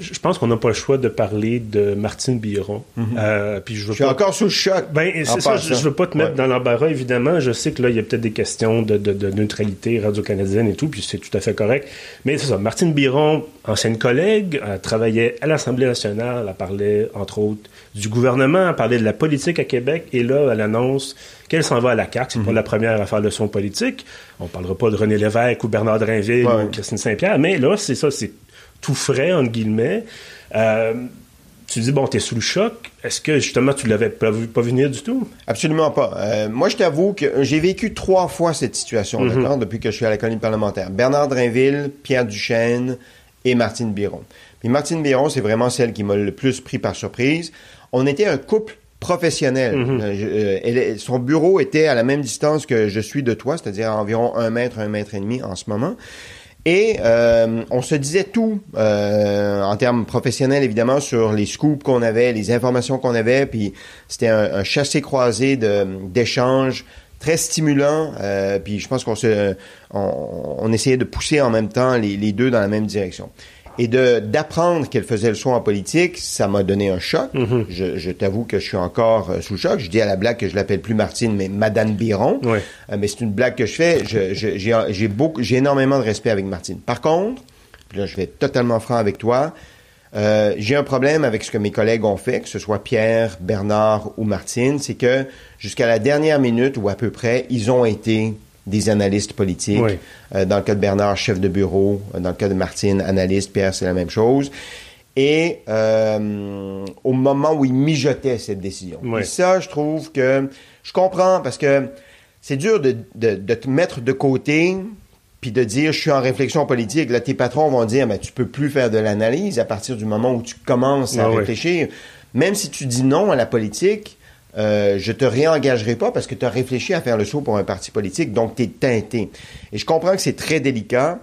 Je 0.00 0.18
pense 0.20 0.38
qu'on 0.38 0.46
n'a 0.46 0.56
pas 0.56 0.68
le 0.68 0.74
choix 0.74 0.96
de 0.96 1.08
parler 1.08 1.58
de 1.58 1.94
Martine 1.94 2.38
Biron. 2.38 2.84
Euh, 3.18 3.58
puis 3.60 3.74
je 3.74 3.82
veux 3.84 3.88
Je 3.88 3.94
suis 3.96 4.04
pas... 4.04 4.10
encore 4.10 4.32
sous 4.32 4.44
le 4.44 4.50
choc. 4.50 4.84
Ben, 4.94 5.08
en 5.08 5.24
c'est 5.24 5.40
ça, 5.40 5.56
je, 5.56 5.74
veux 5.74 5.92
pas 5.92 6.06
te 6.06 6.16
mettre 6.16 6.30
Ouais. 6.30 6.36
dans 6.36 6.46
l'embarras, 6.46 6.88
évidemment. 6.88 7.40
Je 7.40 7.50
sais 7.52 7.72
que 7.72 7.82
là, 7.82 7.90
il 7.90 7.96
y 7.96 7.98
a 7.98 8.02
peut-être 8.04 8.20
des 8.20 8.30
questions 8.30 8.82
de, 8.82 8.96
de- 8.96 9.12
de 9.12 9.30
neutralité 9.30 9.98
radio-canadienne 9.98 10.68
et 10.68 10.74
tout, 10.74 10.86
puis 10.88 11.02
c'est 11.02 11.18
tout 11.18 11.36
à 11.36 11.40
fait 11.40 11.54
correct. 11.54 11.88
Mais 12.24 12.38
c'est 12.38 12.46
ça, 12.46 12.58
Martine 12.58 12.92
Biron, 12.92 13.44
ancienne 13.64 13.98
collègue, 13.98 14.60
elle 14.64 14.80
travaillait 14.80 15.34
à 15.40 15.46
l'Assemblée 15.48 15.86
nationale, 15.86 16.46
elle 16.48 16.54
parlait, 16.54 17.08
entre 17.14 17.38
autres, 17.40 17.68
du 17.94 18.08
gouvernement, 18.08 18.68
elle 18.68 18.76
parlait 18.76 18.98
de 18.98 19.04
la 19.04 19.12
politique 19.12 19.58
à 19.58 19.64
Québec, 19.64 20.06
et 20.12 20.22
là, 20.22 20.50
elle 20.52 20.60
annonce 20.60 21.16
qu'elle 21.48 21.64
s'en 21.64 21.80
va 21.80 21.90
à 21.90 21.94
la 21.96 22.06
CAQ. 22.10 22.38
C'est 22.38 22.44
pas 22.44 22.52
la 22.52 22.62
première 22.62 23.00
à 23.00 23.06
faire 23.06 23.20
le 23.20 23.30
son 23.30 23.48
politique. 23.48 24.04
On 24.38 24.46
parlera 24.46 24.76
pas 24.76 24.90
de 24.90 24.96
René 24.96 25.16
Lévesque 25.16 25.64
ou 25.64 25.68
Bernard 25.68 25.98
Drinville 25.98 26.46
Ouais. 26.46 26.64
ou 26.64 26.68
Christine 26.68 26.98
Saint-Pierre, 26.98 27.38
mais 27.38 27.58
là, 27.58 27.76
c'est 27.76 27.94
ça, 27.96 28.10
c'est 28.10 28.30
tout 28.80 28.94
frais, 28.94 29.32
entre 29.32 29.50
guillemets. 29.50 30.04
Euh, 30.54 30.94
tu 31.66 31.80
dis, 31.80 31.92
bon, 31.92 32.06
t'es 32.06 32.18
sous 32.18 32.34
le 32.34 32.40
choc. 32.40 32.90
Est-ce 33.04 33.20
que, 33.20 33.34
justement, 33.38 33.74
tu 33.74 33.86
l'avais 33.88 34.08
pas 34.08 34.30
vu, 34.30 34.46
pas 34.46 34.62
venir 34.62 34.88
du 34.88 35.02
tout? 35.02 35.28
Absolument 35.46 35.90
pas. 35.90 36.14
Euh, 36.16 36.48
moi, 36.48 36.70
je 36.70 36.76
t'avoue 36.76 37.12
que 37.12 37.42
j'ai 37.42 37.60
vécu 37.60 37.92
trois 37.92 38.26
fois 38.28 38.54
cette 38.54 38.74
situation, 38.74 39.20
d'accord, 39.34 39.58
depuis 39.58 39.78
que 39.78 39.90
je 39.90 39.96
suis 39.96 40.06
à 40.06 40.10
la 40.10 40.16
colline 40.16 40.38
parlementaire. 40.40 40.88
Bernard 40.90 41.28
Drinville, 41.28 41.90
Pierre 42.02 42.24
Duchesne 42.24 42.96
et 43.44 43.54
Martine 43.54 43.92
Biron. 43.92 44.22
Puis 44.60 44.68
Martine 44.70 45.02
Biron, 45.02 45.28
c'est 45.28 45.42
vraiment 45.42 45.68
celle 45.68 45.92
qui 45.92 46.04
m'a 46.04 46.16
le 46.16 46.32
plus 46.32 46.60
pris 46.62 46.78
par 46.78 46.96
surprise. 46.96 47.52
On 47.92 48.06
était 48.06 48.26
un 48.26 48.38
couple 48.38 48.78
professionnel. 48.98 49.74
Je- 50.14 50.26
euh, 50.26 50.58
elle 50.64 50.98
son 50.98 51.18
bureau 51.18 51.60
était 51.60 51.86
à 51.86 51.94
la 51.94 52.02
même 52.02 52.20
distance 52.22 52.66
que 52.66 52.88
je 52.88 52.98
suis 53.00 53.22
de 53.22 53.34
toi, 53.34 53.56
c'est-à-dire 53.58 53.90
à 53.90 53.96
environ 53.96 54.34
un 54.36 54.50
mètre, 54.50 54.78
un 54.80 54.88
mètre 54.88 55.14
et 55.14 55.20
demi 55.20 55.42
en 55.42 55.54
ce 55.54 55.64
moment. 55.68 55.96
Et 56.70 56.98
euh, 57.00 57.64
on 57.70 57.80
se 57.80 57.94
disait 57.94 58.24
tout 58.24 58.60
euh, 58.76 59.62
en 59.62 59.74
termes 59.78 60.04
professionnels, 60.04 60.62
évidemment, 60.62 61.00
sur 61.00 61.32
les 61.32 61.46
scoops 61.46 61.82
qu'on 61.82 62.02
avait, 62.02 62.34
les 62.34 62.50
informations 62.50 62.98
qu'on 62.98 63.14
avait. 63.14 63.46
Puis 63.46 63.72
c'était 64.06 64.28
un, 64.28 64.62
chassé-croisé 64.64 65.56
d'échanges 65.56 66.84
très 67.20 67.38
stimulant. 67.38 68.12
euh, 68.20 68.58
puis 68.58 68.80
je 68.80 68.86
pense 68.86 69.02
qu'on 69.02 69.14
se, 69.14 69.54
on, 69.94 70.56
on 70.58 70.70
essayait 70.70 70.98
de 70.98 71.04
pousser 71.04 71.40
en 71.40 71.48
même 71.48 71.70
temps 71.70 71.96
les 71.96 72.32
deux 72.32 72.50
dans 72.50 72.60
la 72.60 72.68
même 72.68 72.84
direction. 72.84 73.30
Et 73.78 73.86
de 73.88 74.18
d'apprendre 74.18 74.88
qu'elle 74.88 75.04
faisait 75.04 75.28
le 75.28 75.34
saut 75.34 75.50
en 75.50 75.60
politique, 75.60 76.18
ça 76.18 76.48
m'a 76.48 76.62
donné 76.64 76.88
un 76.90 76.98
choc. 76.98 77.30
Je, 77.68 77.96
je 77.96 78.10
t'avoue 78.10 78.44
que 78.44 78.58
je 78.58 78.64
suis 78.66 78.76
encore 78.76 79.30
euh, 79.30 79.40
sous 79.40 79.54
le 79.54 79.58
choc. 79.58 79.78
Je 79.78 79.88
dis 79.88 80.00
à 80.00 80.06
la 80.06 80.16
blague 80.16 80.36
que 80.36 80.48
je 80.48 80.54
l'appelle 80.56 80.80
plus 80.80 80.94
Martine, 80.94 81.36
mais 81.36 81.48
Madame 81.48 81.92
Biron. 81.94 82.40
Euh, 82.90 82.96
mais 82.98 83.06
c'est 83.08 83.20
une 83.20 83.30
blague 83.32 83.54
que 83.54 83.66
je 83.66 83.74
fais. 83.74 84.04
Je- 84.04 84.34
je- 84.34 84.58
J'ai 84.58 84.76
j'ai 84.90 85.08
beaucoup, 85.08 85.42
j'ai 85.42 85.56
énormément 85.56 85.98
de 85.98 86.04
respect 86.04 86.30
avec 86.30 86.44
Martine. 86.44 86.78
Par 86.80 87.00
contre, 87.00 87.42
là, 87.94 88.06
je 88.06 88.16
vais 88.16 88.24
être 88.24 88.38
totalement 88.38 88.80
franc 88.80 88.96
avec 88.96 89.16
toi. 89.18 89.54
euh, 90.16 90.54
j'ai 90.56 90.74
un 90.74 90.82
problème 90.84 91.22
avec 91.22 91.44
ce 91.44 91.50
que 91.50 91.58
mes 91.58 91.70
collègues 91.70 92.02
ont 92.04 92.16
fait, 92.16 92.40
que 92.40 92.48
ce 92.48 92.58
soit 92.58 92.82
Pierre, 92.82 93.36
Bernard 93.40 94.12
ou 94.16 94.24
Martine, 94.24 94.78
c'est 94.78 94.94
que 94.94 95.26
jusqu'à 95.58 95.86
la 95.86 95.98
dernière 95.98 96.40
minute 96.40 96.78
ou 96.78 96.88
à 96.88 96.94
peu 96.94 97.10
près, 97.10 97.44
ils 97.50 97.70
ont 97.70 97.84
été 97.84 98.32
des 98.68 98.88
analystes 98.90 99.32
politiques. 99.32 99.80
Oui. 99.82 99.98
Euh, 100.34 100.44
dans 100.44 100.56
le 100.58 100.62
cas 100.62 100.74
de 100.74 100.80
Bernard, 100.80 101.16
chef 101.16 101.40
de 101.40 101.48
bureau. 101.48 102.00
Euh, 102.14 102.20
Dans 102.20 102.30
le 102.30 102.34
cas 102.36 102.48
de 102.48 102.54
Martine, 102.54 103.00
analyste. 103.00 103.52
Pierre, 103.52 103.74
c'est 103.74 103.84
la 103.84 103.94
même 103.94 104.10
chose. 104.10 104.50
Et 105.16 105.58
euh, 105.68 106.84
au 107.02 107.12
moment 107.12 107.52
où 107.54 107.64
il 107.64 107.72
mijotait 107.74 108.38
cette 108.38 108.60
décision. 108.60 108.98
Oui. 109.02 109.22
Et 109.22 109.24
ça, 109.24 109.58
je 109.58 109.68
trouve 109.68 110.12
que 110.12 110.48
je 110.82 110.92
comprends 110.92 111.40
parce 111.40 111.58
que 111.58 111.88
c'est 112.40 112.56
dur 112.56 112.78
de, 112.80 112.96
de, 113.14 113.34
de 113.34 113.54
te 113.54 113.68
mettre 113.68 114.00
de 114.00 114.12
côté 114.12 114.76
puis 115.40 115.50
de 115.52 115.64
dire 115.64 115.92
je 115.92 116.00
suis 116.00 116.10
en 116.10 116.20
réflexion 116.20 116.66
politique. 116.66 117.10
Là, 117.10 117.20
tes 117.20 117.34
patrons 117.34 117.68
vont 117.68 117.84
dire 117.84 118.06
mais 118.06 118.18
tu 118.18 118.32
peux 118.32 118.46
plus 118.46 118.70
faire 118.70 118.90
de 118.90 118.98
l'analyse 118.98 119.58
à 119.58 119.64
partir 119.64 119.96
du 119.96 120.04
moment 120.04 120.34
où 120.34 120.42
tu 120.42 120.54
commences 120.54 121.18
à 121.18 121.24
Ah 121.24 121.28
réfléchir. 121.28 121.88
Même 122.34 122.54
si 122.54 122.70
tu 122.70 122.86
dis 122.86 123.02
non 123.02 123.30
à 123.32 123.36
la 123.36 123.46
politique, 123.46 124.17
euh, 124.58 124.98
je 124.98 125.12
te 125.12 125.24
réengagerai 125.24 125.94
pas 125.94 126.10
parce 126.10 126.26
que 126.26 126.34
tu 126.34 126.44
as 126.44 126.50
réfléchi 126.50 126.92
à 126.92 127.00
faire 127.00 127.16
le 127.16 127.24
saut 127.24 127.40
pour 127.40 127.56
un 127.56 127.64
parti 127.64 127.90
politique, 127.90 128.32
donc 128.32 128.56
tu 128.56 128.64
es 128.64 128.66
teinté. 128.66 129.30
Et 129.72 129.78
je 129.78 129.84
comprends 129.84 130.12
que 130.12 130.20
c'est 130.20 130.36
très 130.36 130.58
délicat, 130.58 131.20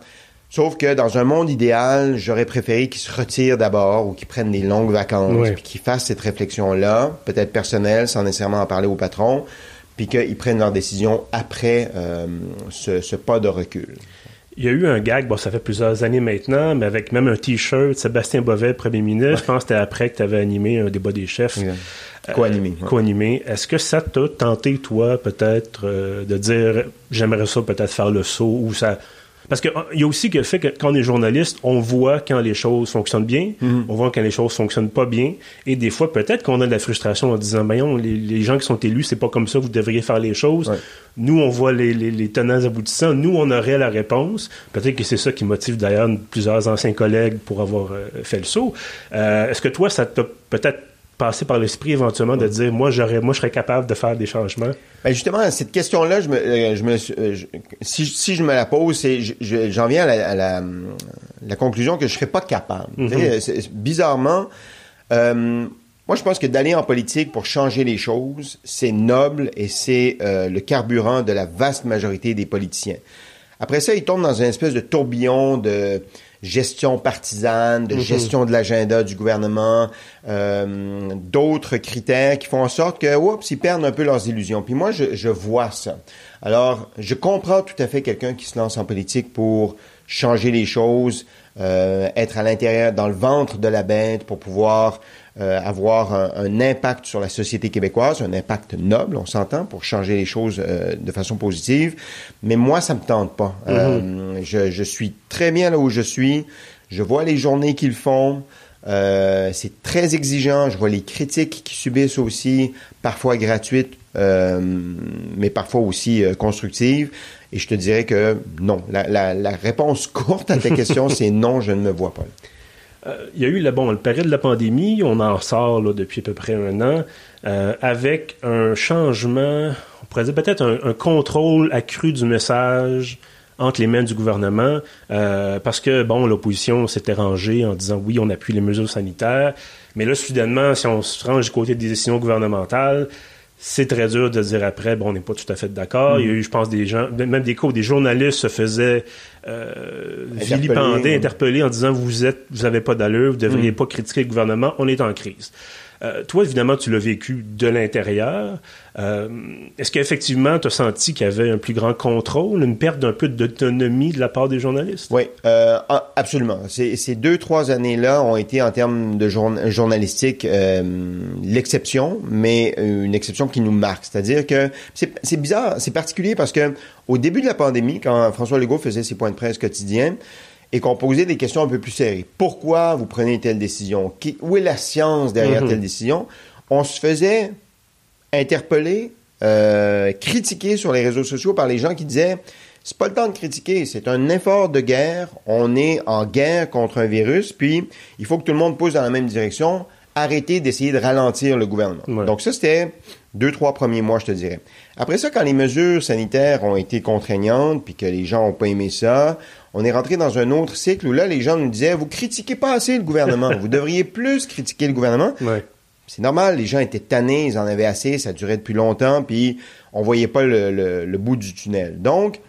sauf 0.49 0.77
que 0.77 0.93
dans 0.93 1.17
un 1.17 1.25
monde 1.25 1.49
idéal, 1.49 2.17
j'aurais 2.17 2.45
préféré 2.45 2.87
qu'ils 2.87 3.01
se 3.01 3.11
retirent 3.11 3.57
d'abord 3.57 4.07
ou 4.07 4.13
qu'ils 4.13 4.27
prennent 4.27 4.51
des 4.51 4.61
longues 4.61 4.91
vacances, 4.91 5.49
puis 5.49 5.63
qu'ils 5.63 5.81
fassent 5.81 6.05
cette 6.05 6.21
réflexion-là, 6.21 7.11
peut-être 7.25 7.51
personnelle, 7.51 8.07
sans 8.07 8.23
nécessairement 8.23 8.61
en 8.61 8.65
parler 8.65 8.87
au 8.87 8.95
patron, 8.95 9.43
puis 9.97 10.07
qu'ils 10.07 10.37
prennent 10.37 10.59
leur 10.59 10.71
décision 10.71 11.23
après 11.31 11.91
euh, 11.95 12.27
ce, 12.69 13.01
ce 13.01 13.15
pas 13.17 13.39
de 13.39 13.49
recul. 13.49 13.95
Il 14.57 14.63
y 14.63 14.69
a 14.69 14.71
eu 14.71 14.87
un 14.87 14.99
gag, 14.99 15.27
bon, 15.27 15.35
ça 15.35 15.51
fait 15.51 15.59
plusieurs 15.59 16.03
années 16.03 16.21
maintenant, 16.21 16.75
mais 16.75 16.85
avec 16.85 17.11
même 17.11 17.27
un 17.27 17.35
T-shirt, 17.35 17.95
Sébastien 17.95 18.41
Bovet, 18.41 18.73
premier 18.73 19.01
ministre. 19.01 19.37
Je 19.37 19.43
pense 19.43 19.57
que 19.57 19.69
c'était 19.69 19.73
après 19.75 20.09
que 20.09 20.17
tu 20.17 20.23
avais 20.23 20.39
animé 20.39 20.79
un 20.79 20.89
débat 20.89 21.11
des 21.11 21.27
chefs. 21.27 21.57
Euh, 21.57 21.73
Co-animé, 22.33 22.69
ouais. 22.69 22.87
Co-animé. 22.87 23.43
Est-ce 23.45 23.67
que 23.67 23.77
ça 23.77 24.01
t'a 24.01 24.29
tenté, 24.29 24.77
toi, 24.77 25.21
peut-être, 25.21 25.81
euh, 25.83 26.23
de 26.23 26.37
dire 26.37 26.85
j'aimerais 27.11 27.45
ça 27.45 27.61
peut-être 27.61 27.91
faire 27.91 28.09
le 28.09 28.23
saut 28.23 28.59
ou 28.63 28.73
ça. 28.73 28.97
Parce 29.49 29.61
qu'il 29.61 29.71
y 29.93 30.03
a 30.03 30.07
aussi 30.07 30.29
que 30.29 30.37
le 30.39 30.43
fait 30.43 30.59
que 30.59 30.67
quand 30.69 30.91
on 30.91 30.95
est 30.95 31.03
journaliste, 31.03 31.59
on 31.63 31.79
voit 31.79 32.19
quand 32.19 32.39
les 32.39 32.53
choses 32.53 32.89
fonctionnent 32.89 33.25
bien, 33.25 33.51
Mhm. 33.61 33.85
on 33.89 33.95
voit 33.95 34.11
quand 34.13 34.21
les 34.21 34.31
choses 34.31 34.53
fonctionnent 34.53 34.89
pas 34.89 35.05
bien, 35.05 35.33
et 35.65 35.75
des 35.75 35.89
fois 35.89 36.11
peut-être 36.11 36.43
qu'on 36.43 36.61
a 36.61 36.65
de 36.67 36.71
la 36.71 36.79
frustration 36.79 37.31
en 37.31 37.37
disant, 37.37 37.63
ben 37.63 37.97
les, 37.97 38.13
les 38.15 38.41
gens 38.41 38.57
qui 38.57 38.65
sont 38.65 38.77
élus, 38.79 39.03
c'est 39.03 39.15
pas 39.15 39.29
comme 39.29 39.47
ça, 39.47 39.59
vous 39.59 39.69
devriez 39.69 40.01
faire 40.01 40.19
les 40.19 40.33
choses. 40.33 40.69
Ouais. 40.69 40.77
Nous, 41.17 41.39
on 41.39 41.49
voit 41.49 41.71
les, 41.71 41.93
les, 41.93 42.11
les 42.11 42.29
tenants 42.29 42.63
aboutissants, 42.65 43.13
nous, 43.13 43.35
on 43.37 43.49
aurait 43.51 43.77
la 43.77 43.89
réponse. 43.89 44.49
Peut-être 44.73 44.95
que 44.95 45.03
c'est 45.03 45.15
ça 45.17 45.31
qui 45.31 45.45
motive 45.45 45.77
d'ailleurs 45.77 46.09
plusieurs 46.31 46.67
anciens 46.67 46.91
collègues 46.93 47.37
pour 47.37 47.61
avoir 47.61 47.91
euh, 47.93 48.07
fait 48.23 48.37
le 48.39 48.43
saut. 48.43 48.73
Euh, 49.13 49.49
Est-ce 49.49 49.61
que 49.61 49.69
toi, 49.69 49.89
ça 49.89 50.05
t'a 50.05 50.23
peut-être 50.49 50.79
passé 51.17 51.45
par 51.45 51.59
l'esprit 51.59 51.93
éventuellement 51.93 52.35
de 52.37 52.47
dire, 52.47 52.71
moi, 52.73 52.91
j'aurais, 52.91 53.21
moi, 53.21 53.33
je 53.33 53.39
serais 53.39 53.51
capable 53.51 53.87
de 53.87 53.93
faire 53.93 54.15
des 54.17 54.25
changements? 54.25 54.71
Ben 55.03 55.13
justement, 55.13 55.49
cette 55.51 55.71
question-là, 55.71 56.19
je 56.21 56.29
me, 56.29 56.35
euh, 56.37 56.75
je 56.75 56.83
me, 56.83 56.93
euh, 56.93 57.35
je- 57.35 57.45
si, 57.81 58.05
si 58.05 58.35
je 58.35 58.43
me 58.43 58.53
la 58.53 58.65
pose, 58.65 58.97
c'est, 58.99 59.21
je- 59.21 59.33
je- 59.39 59.69
j'en 59.71 59.87
viens 59.87 60.03
à 60.03 60.07
la, 60.07 60.29
à 60.29 60.35
la, 60.35 60.63
la 61.47 61.55
conclusion 61.55 61.97
que 61.97 62.07
je 62.07 62.13
serais 62.13 62.25
pas 62.27 62.41
capable. 62.41 62.89
C'est- 63.39 63.71
bizarrement, 63.71 64.47
euh, 65.13 65.65
moi, 66.07 66.15
je 66.15 66.23
pense 66.23 66.37
que 66.39 66.47
d'aller 66.47 66.75
en 66.75 66.83
politique 66.83 67.31
pour 67.31 67.45
changer 67.45 67.83
les 67.83 67.97
choses, 67.97 68.59
c'est 68.63 68.91
noble 68.91 69.51
et 69.55 69.67
c'est 69.67 70.17
euh, 70.21 70.49
le 70.49 70.59
carburant 70.59 71.21
de 71.23 71.31
la 71.33 71.45
vaste 71.45 71.85
majorité 71.85 72.33
des 72.33 72.45
politiciens. 72.45 72.97
Après 73.59 73.79
ça, 73.79 73.93
ils 73.93 74.03
tombent 74.03 74.21
dans 74.23 74.33
une 74.33 74.45
espèce 74.45 74.73
de 74.73 74.81
tourbillon 74.81 75.57
de 75.57 76.03
gestion 76.45 76.97
partisane, 76.97 77.87
de 77.87 77.97
gestion 77.97 78.45
de 78.45 78.51
l'agenda 78.51 79.03
du 79.03 79.15
gouvernement, 79.15 79.89
euh, 80.27 81.09
d'autres 81.15 81.77
critères 81.77 82.37
qui 82.39 82.47
font 82.47 82.61
en 82.61 82.69
sorte 82.69 83.01
que, 83.01 83.15
oups, 83.15 83.49
ils 83.51 83.57
perdent 83.57 83.83
un 83.83 83.91
peu 83.91 84.03
leurs 84.03 84.27
illusions. 84.27 84.61
Puis 84.61 84.73
moi, 84.73 84.91
je, 84.91 85.15
je 85.15 85.29
vois 85.29 85.71
ça. 85.71 85.97
Alors, 86.41 86.91
je 86.97 87.15
comprends 87.15 87.61
tout 87.61 87.75
à 87.79 87.87
fait 87.87 88.01
quelqu'un 88.01 88.33
qui 88.33 88.45
se 88.45 88.57
lance 88.57 88.77
en 88.77 88.85
politique 88.85 89.33
pour 89.33 89.75
changer 90.07 90.51
les 90.51 90.65
choses, 90.65 91.25
euh, 91.59 92.09
être 92.15 92.37
à 92.37 92.43
l'intérieur, 92.43 92.91
dans 92.91 93.07
le 93.07 93.13
ventre 93.13 93.57
de 93.57 93.67
la 93.67 93.83
bête, 93.83 94.25
pour 94.25 94.39
pouvoir 94.39 94.99
euh, 95.39 95.59
avoir 95.63 96.13
un, 96.13 96.31
un 96.35 96.61
impact 96.61 97.05
sur 97.05 97.19
la 97.19 97.29
société 97.29 97.69
québécoise, 97.69 98.21
un 98.21 98.33
impact 98.33 98.73
noble, 98.73 99.17
on 99.17 99.25
s'entend, 99.25 99.65
pour 99.65 99.83
changer 99.83 100.15
les 100.15 100.25
choses 100.25 100.59
euh, 100.59 100.95
de 100.99 101.11
façon 101.11 101.35
positive. 101.35 101.95
Mais 102.43 102.55
moi, 102.55 102.81
ça 102.81 102.93
me 102.93 102.99
tente 102.99 103.35
pas. 103.35 103.55
Euh, 103.67 104.39
je, 104.43 104.71
je 104.71 104.83
suis 104.83 105.13
très 105.29 105.51
bien 105.51 105.69
là 105.69 105.77
où 105.77 105.89
je 105.89 106.01
suis. 106.01 106.45
Je 106.89 107.03
vois 107.03 107.23
les 107.23 107.37
journées 107.37 107.75
qu'ils 107.75 107.93
font. 107.95 108.43
Euh, 108.87 109.49
c'est 109.53 109.81
très 109.81 110.13
exigeant. 110.13 110.69
Je 110.69 110.77
vois 110.77 110.89
les 110.89 111.01
critiques 111.01 111.63
qu'ils 111.63 111.77
subissent 111.77 112.19
aussi, 112.19 112.73
parfois 113.01 113.35
gratuites, 113.35 113.97
euh, 114.15 114.59
mais 115.35 115.49
parfois 115.49 115.81
aussi 115.81 116.23
euh, 116.23 116.35
constructives. 116.35 117.09
Et 117.55 117.57
je 117.57 117.69
te 117.69 117.73
dirais 117.73 118.03
que 118.03 118.35
non. 118.59 118.83
La, 118.91 119.07
la, 119.07 119.33
la 119.33 119.51
réponse 119.51 120.07
courte 120.07 120.51
à 120.51 120.57
ta 120.57 120.69
question, 120.71 121.07
c'est 121.07 121.29
non, 121.31 121.61
je 121.61 121.71
ne 121.71 121.79
me 121.79 121.89
vois 121.89 122.13
pas. 122.13 122.25
Euh, 123.07 123.27
il 123.33 123.41
y 123.41 123.45
a 123.45 123.47
eu 123.47 123.59
la, 123.59 123.71
bon, 123.71 123.89
le 123.91 123.97
période 123.97 124.25
de 124.25 124.31
la 124.31 124.37
pandémie, 124.37 125.01
on 125.03 125.21
en 125.21 125.39
sort 125.39 125.81
là, 125.81 125.93
depuis 125.93 126.19
à 126.19 126.23
peu 126.23 126.33
près 126.33 126.53
un 126.53 126.81
an, 126.81 127.05
euh, 127.45 127.73
avec 127.81 128.35
un 128.43 128.75
changement, 128.75 129.71
on 130.03 130.05
pourrait 130.07 130.25
dire 130.25 130.33
peut-être 130.35 130.61
un, 130.61 130.79
un 130.83 130.91
contrôle 130.91 131.71
accru 131.71 132.11
du 132.11 132.25
message 132.25 133.19
entre 133.57 133.79
les 133.79 133.87
mains 133.87 134.03
du 134.03 134.15
gouvernement, 134.15 134.79
euh, 135.11 135.57
parce 135.61 135.79
que, 135.79 136.03
bon, 136.03 136.25
l'opposition 136.25 136.87
s'était 136.87 137.13
rangée 137.13 137.65
en 137.65 137.73
disant 137.73 138.01
oui, 138.03 138.19
on 138.19 138.29
appuie 138.29 138.53
les 138.53 138.59
mesures 138.59 138.89
sanitaires, 138.89 139.53
mais 139.95 140.03
là, 140.03 140.13
soudainement, 140.13 140.75
si 140.75 140.87
on 140.87 141.01
se 141.01 141.25
range 141.25 141.45
du 141.45 141.51
côté 141.51 141.73
des 141.73 141.87
décisions 141.87 142.17
gouvernementales, 142.17 143.07
c'est 143.57 143.87
très 143.87 144.09
dur 144.09 144.29
de 144.29 144.41
dire 144.41 144.63
après, 144.63 144.95
bon, 144.95 145.09
on 145.09 145.13
n'est 145.13 145.21
pas 145.21 145.33
tout 145.33 145.51
à 145.51 145.55
fait 145.55 145.73
d'accord. 145.73 146.19
Il 146.19 146.25
y 146.25 146.29
a 146.29 146.33
eu, 146.33 146.43
je 146.43 146.49
pense, 146.49 146.69
des 146.69 146.85
gens, 146.85 147.09
même 147.11 147.41
des 147.41 147.55
cas 147.55 147.67
où 147.67 147.71
des 147.71 147.83
journalistes 147.83 148.39
se 148.39 148.47
faisaient 148.47 149.05
euh, 149.47 150.25
vilipender, 150.31 151.15
interpeller 151.15 151.63
en 151.63 151.69
disant 151.69 151.93
vous 151.93 152.25
êtes, 152.25 152.45
vous 152.51 152.65
avez 152.65 152.81
pas 152.81 152.95
d'allure, 152.95 153.31
vous 153.31 153.37
devriez 153.37 153.71
pas 153.71 153.85
critiquer 153.85 154.23
le 154.23 154.29
gouvernement, 154.29 154.73
on 154.77 154.87
est 154.87 154.99
en 155.01 155.13
crise. 155.13 155.51
Euh, 156.05 156.23
toi, 156.23 156.43
évidemment, 156.43 156.77
tu 156.77 156.91
l'as 156.91 156.99
vécu 156.99 157.43
de 157.57 157.67
l'intérieur. 157.67 158.59
Euh, 158.99 159.27
Est-ce 159.77 159.91
qu'effectivement, 159.91 160.59
tu 160.59 160.67
as 160.67 160.71
senti 160.71 161.13
qu'il 161.13 161.25
y 161.25 161.29
avait 161.29 161.49
un 161.49 161.57
plus 161.57 161.73
grand 161.73 161.93
contrôle, 161.93 162.63
une 162.63 162.77
perte 162.77 162.99
d'un 162.99 163.11
peu 163.11 163.27
d'autonomie 163.27 164.11
de 164.11 164.19
la 164.19 164.29
part 164.29 164.47
des 164.47 164.59
journalistes? 164.59 165.09
Oui, 165.11 165.23
euh, 165.45 165.79
ah, 165.89 166.11
absolument. 166.15 166.59
Ces, 166.67 167.15
deux, 167.15 167.37
trois 167.37 167.71
années-là 167.71 168.21
ont 168.23 168.35
été, 168.37 168.61
en 168.61 168.71
termes 168.71 169.17
de 169.17 169.27
journ- 169.29 169.69
journalistique, 169.69 170.45
euh, 170.45 170.83
l'exception, 171.43 172.19
mais 172.29 172.75
une 172.77 173.15
exception 173.15 173.47
qui 173.47 173.61
nous 173.61 173.71
marque. 173.71 174.05
C'est-à-dire 174.05 174.45
que 174.45 174.69
c'est 174.93 175.41
bizarre, 175.41 175.75
c'est 175.79 175.91
particulier 175.91 176.35
parce 176.35 176.51
que 176.51 176.73
au 177.07 177.17
début 177.17 177.41
de 177.41 177.47
la 177.47 177.53
pandémie, 177.53 177.99
quand 177.99 178.31
François 178.31 178.59
Legault 178.59 178.77
faisait 178.77 179.03
ses 179.03 179.15
points 179.15 179.31
de 179.31 179.35
presse 179.35 179.57
quotidiens, 179.57 180.15
et 180.75 180.81
qu'on 180.81 180.97
posait 180.97 181.25
des 181.25 181.37
questions 181.37 181.61
un 181.63 181.67
peu 181.69 181.79
plus 181.79 181.91
sérieuses. 181.91 182.25
Pourquoi 182.37 182.95
vous 182.95 183.05
prenez 183.05 183.39
telle 183.39 183.57
décision? 183.57 184.11
Qui- 184.19 184.37
où 184.41 184.57
est 184.57 184.61
la 184.61 184.75
science 184.75 185.31
derrière 185.31 185.61
Mhm. 185.61 185.69
telle 185.69 185.79
décision? 185.79 186.27
On 186.69 186.83
se 186.83 186.99
faisait 186.99 187.51
interpeller, 188.33 189.13
euh, 189.41 190.11
critiquer 190.13 190.75
sur 190.75 190.91
les 190.91 191.01
réseaux 191.01 191.23
sociaux 191.23 191.53
par 191.53 191.67
les 191.67 191.77
gens 191.77 191.95
qui 191.95 192.03
disaient 192.05 192.37
c'est 192.83 192.97
pas 192.97 193.07
le 193.07 193.13
temps 193.13 193.27
de 193.27 193.33
critiquer, 193.33 193.85
c'est 193.85 194.07
un 194.09 194.27
effort 194.29 194.67
de 194.69 194.79
guerre, 194.81 195.29
on 195.47 195.75
est 195.75 196.01
en 196.05 196.25
guerre 196.25 196.69
contre 196.69 196.97
un 196.99 197.05
virus, 197.05 197.51
puis 197.53 197.87
il 198.19 198.25
faut 198.25 198.37
que 198.37 198.43
tout 198.43 198.51
le 198.51 198.57
monde 198.59 198.77
pousse 198.77 198.93
dans 198.93 199.01
la 199.01 199.09
même 199.09 199.25
direction, 199.25 199.85
arrêtez 200.13 200.59
d'essayer 200.59 200.91
de 200.91 200.99
ralentir 200.99 201.57
le 201.57 201.65
gouvernement. 201.65 202.03
Ouais. 202.07 202.25
Donc 202.25 202.41
ça, 202.41 202.51
c'était 202.53 202.91
deux, 203.33 203.51
trois 203.51 203.73
premiers 203.73 204.01
mois, 204.03 204.19
je 204.19 204.25
te 204.25 204.31
dirais. 204.31 204.59
Après 204.97 205.17
ça, 205.17 205.29
quand 205.31 205.41
les 205.43 205.53
mesures 205.53 206.03
sanitaires 206.03 206.63
ont 206.63 206.75
été 206.75 207.01
contraignantes, 207.01 207.83
puis 207.83 207.95
que 207.95 208.05
les 208.05 208.23
gens 208.25 208.47
ont 208.47 208.53
pas 208.53 208.67
aimé 208.67 208.89
ça, 208.91 209.39
on 209.77 209.83
est 209.85 209.91
rentré 209.91 210.15
dans 210.17 210.37
un 210.39 210.49
autre 210.51 210.75
cycle 210.75 211.05
où 211.05 211.11
là, 211.11 211.27
les 211.27 211.41
gens 211.41 211.57
nous 211.57 211.69
disaient, 211.69 211.93
vous 211.93 212.05
critiquez 212.05 212.55
pas 212.55 212.73
assez 212.73 212.97
le 212.97 213.03
gouvernement, 213.03 213.51
vous 213.59 213.67
devriez 213.67 214.03
plus 214.05 214.47
critiquer 214.47 214.87
le 214.87 214.93
gouvernement. 214.93 215.33
Ouais. 215.41 215.63
C'est 216.07 216.21
normal, 216.21 216.57
les 216.57 216.65
gens 216.65 216.79
étaient 216.79 216.99
tannés, 216.99 217.47
ils 217.47 217.57
en 217.59 217.65
avaient 217.67 217.85
assez, 217.85 218.17
ça 218.17 218.31
durait 218.31 218.57
depuis 218.57 218.73
longtemps, 218.75 219.21
puis 219.21 219.57
on 219.91 220.01
voyait 220.01 220.27
pas 220.27 220.43
le, 220.43 220.71
le- 220.71 221.05
le 221.05 221.17
bout 221.17 221.35
du 221.35 221.53
tunnel. 221.53 222.01
Donc, 222.01 222.39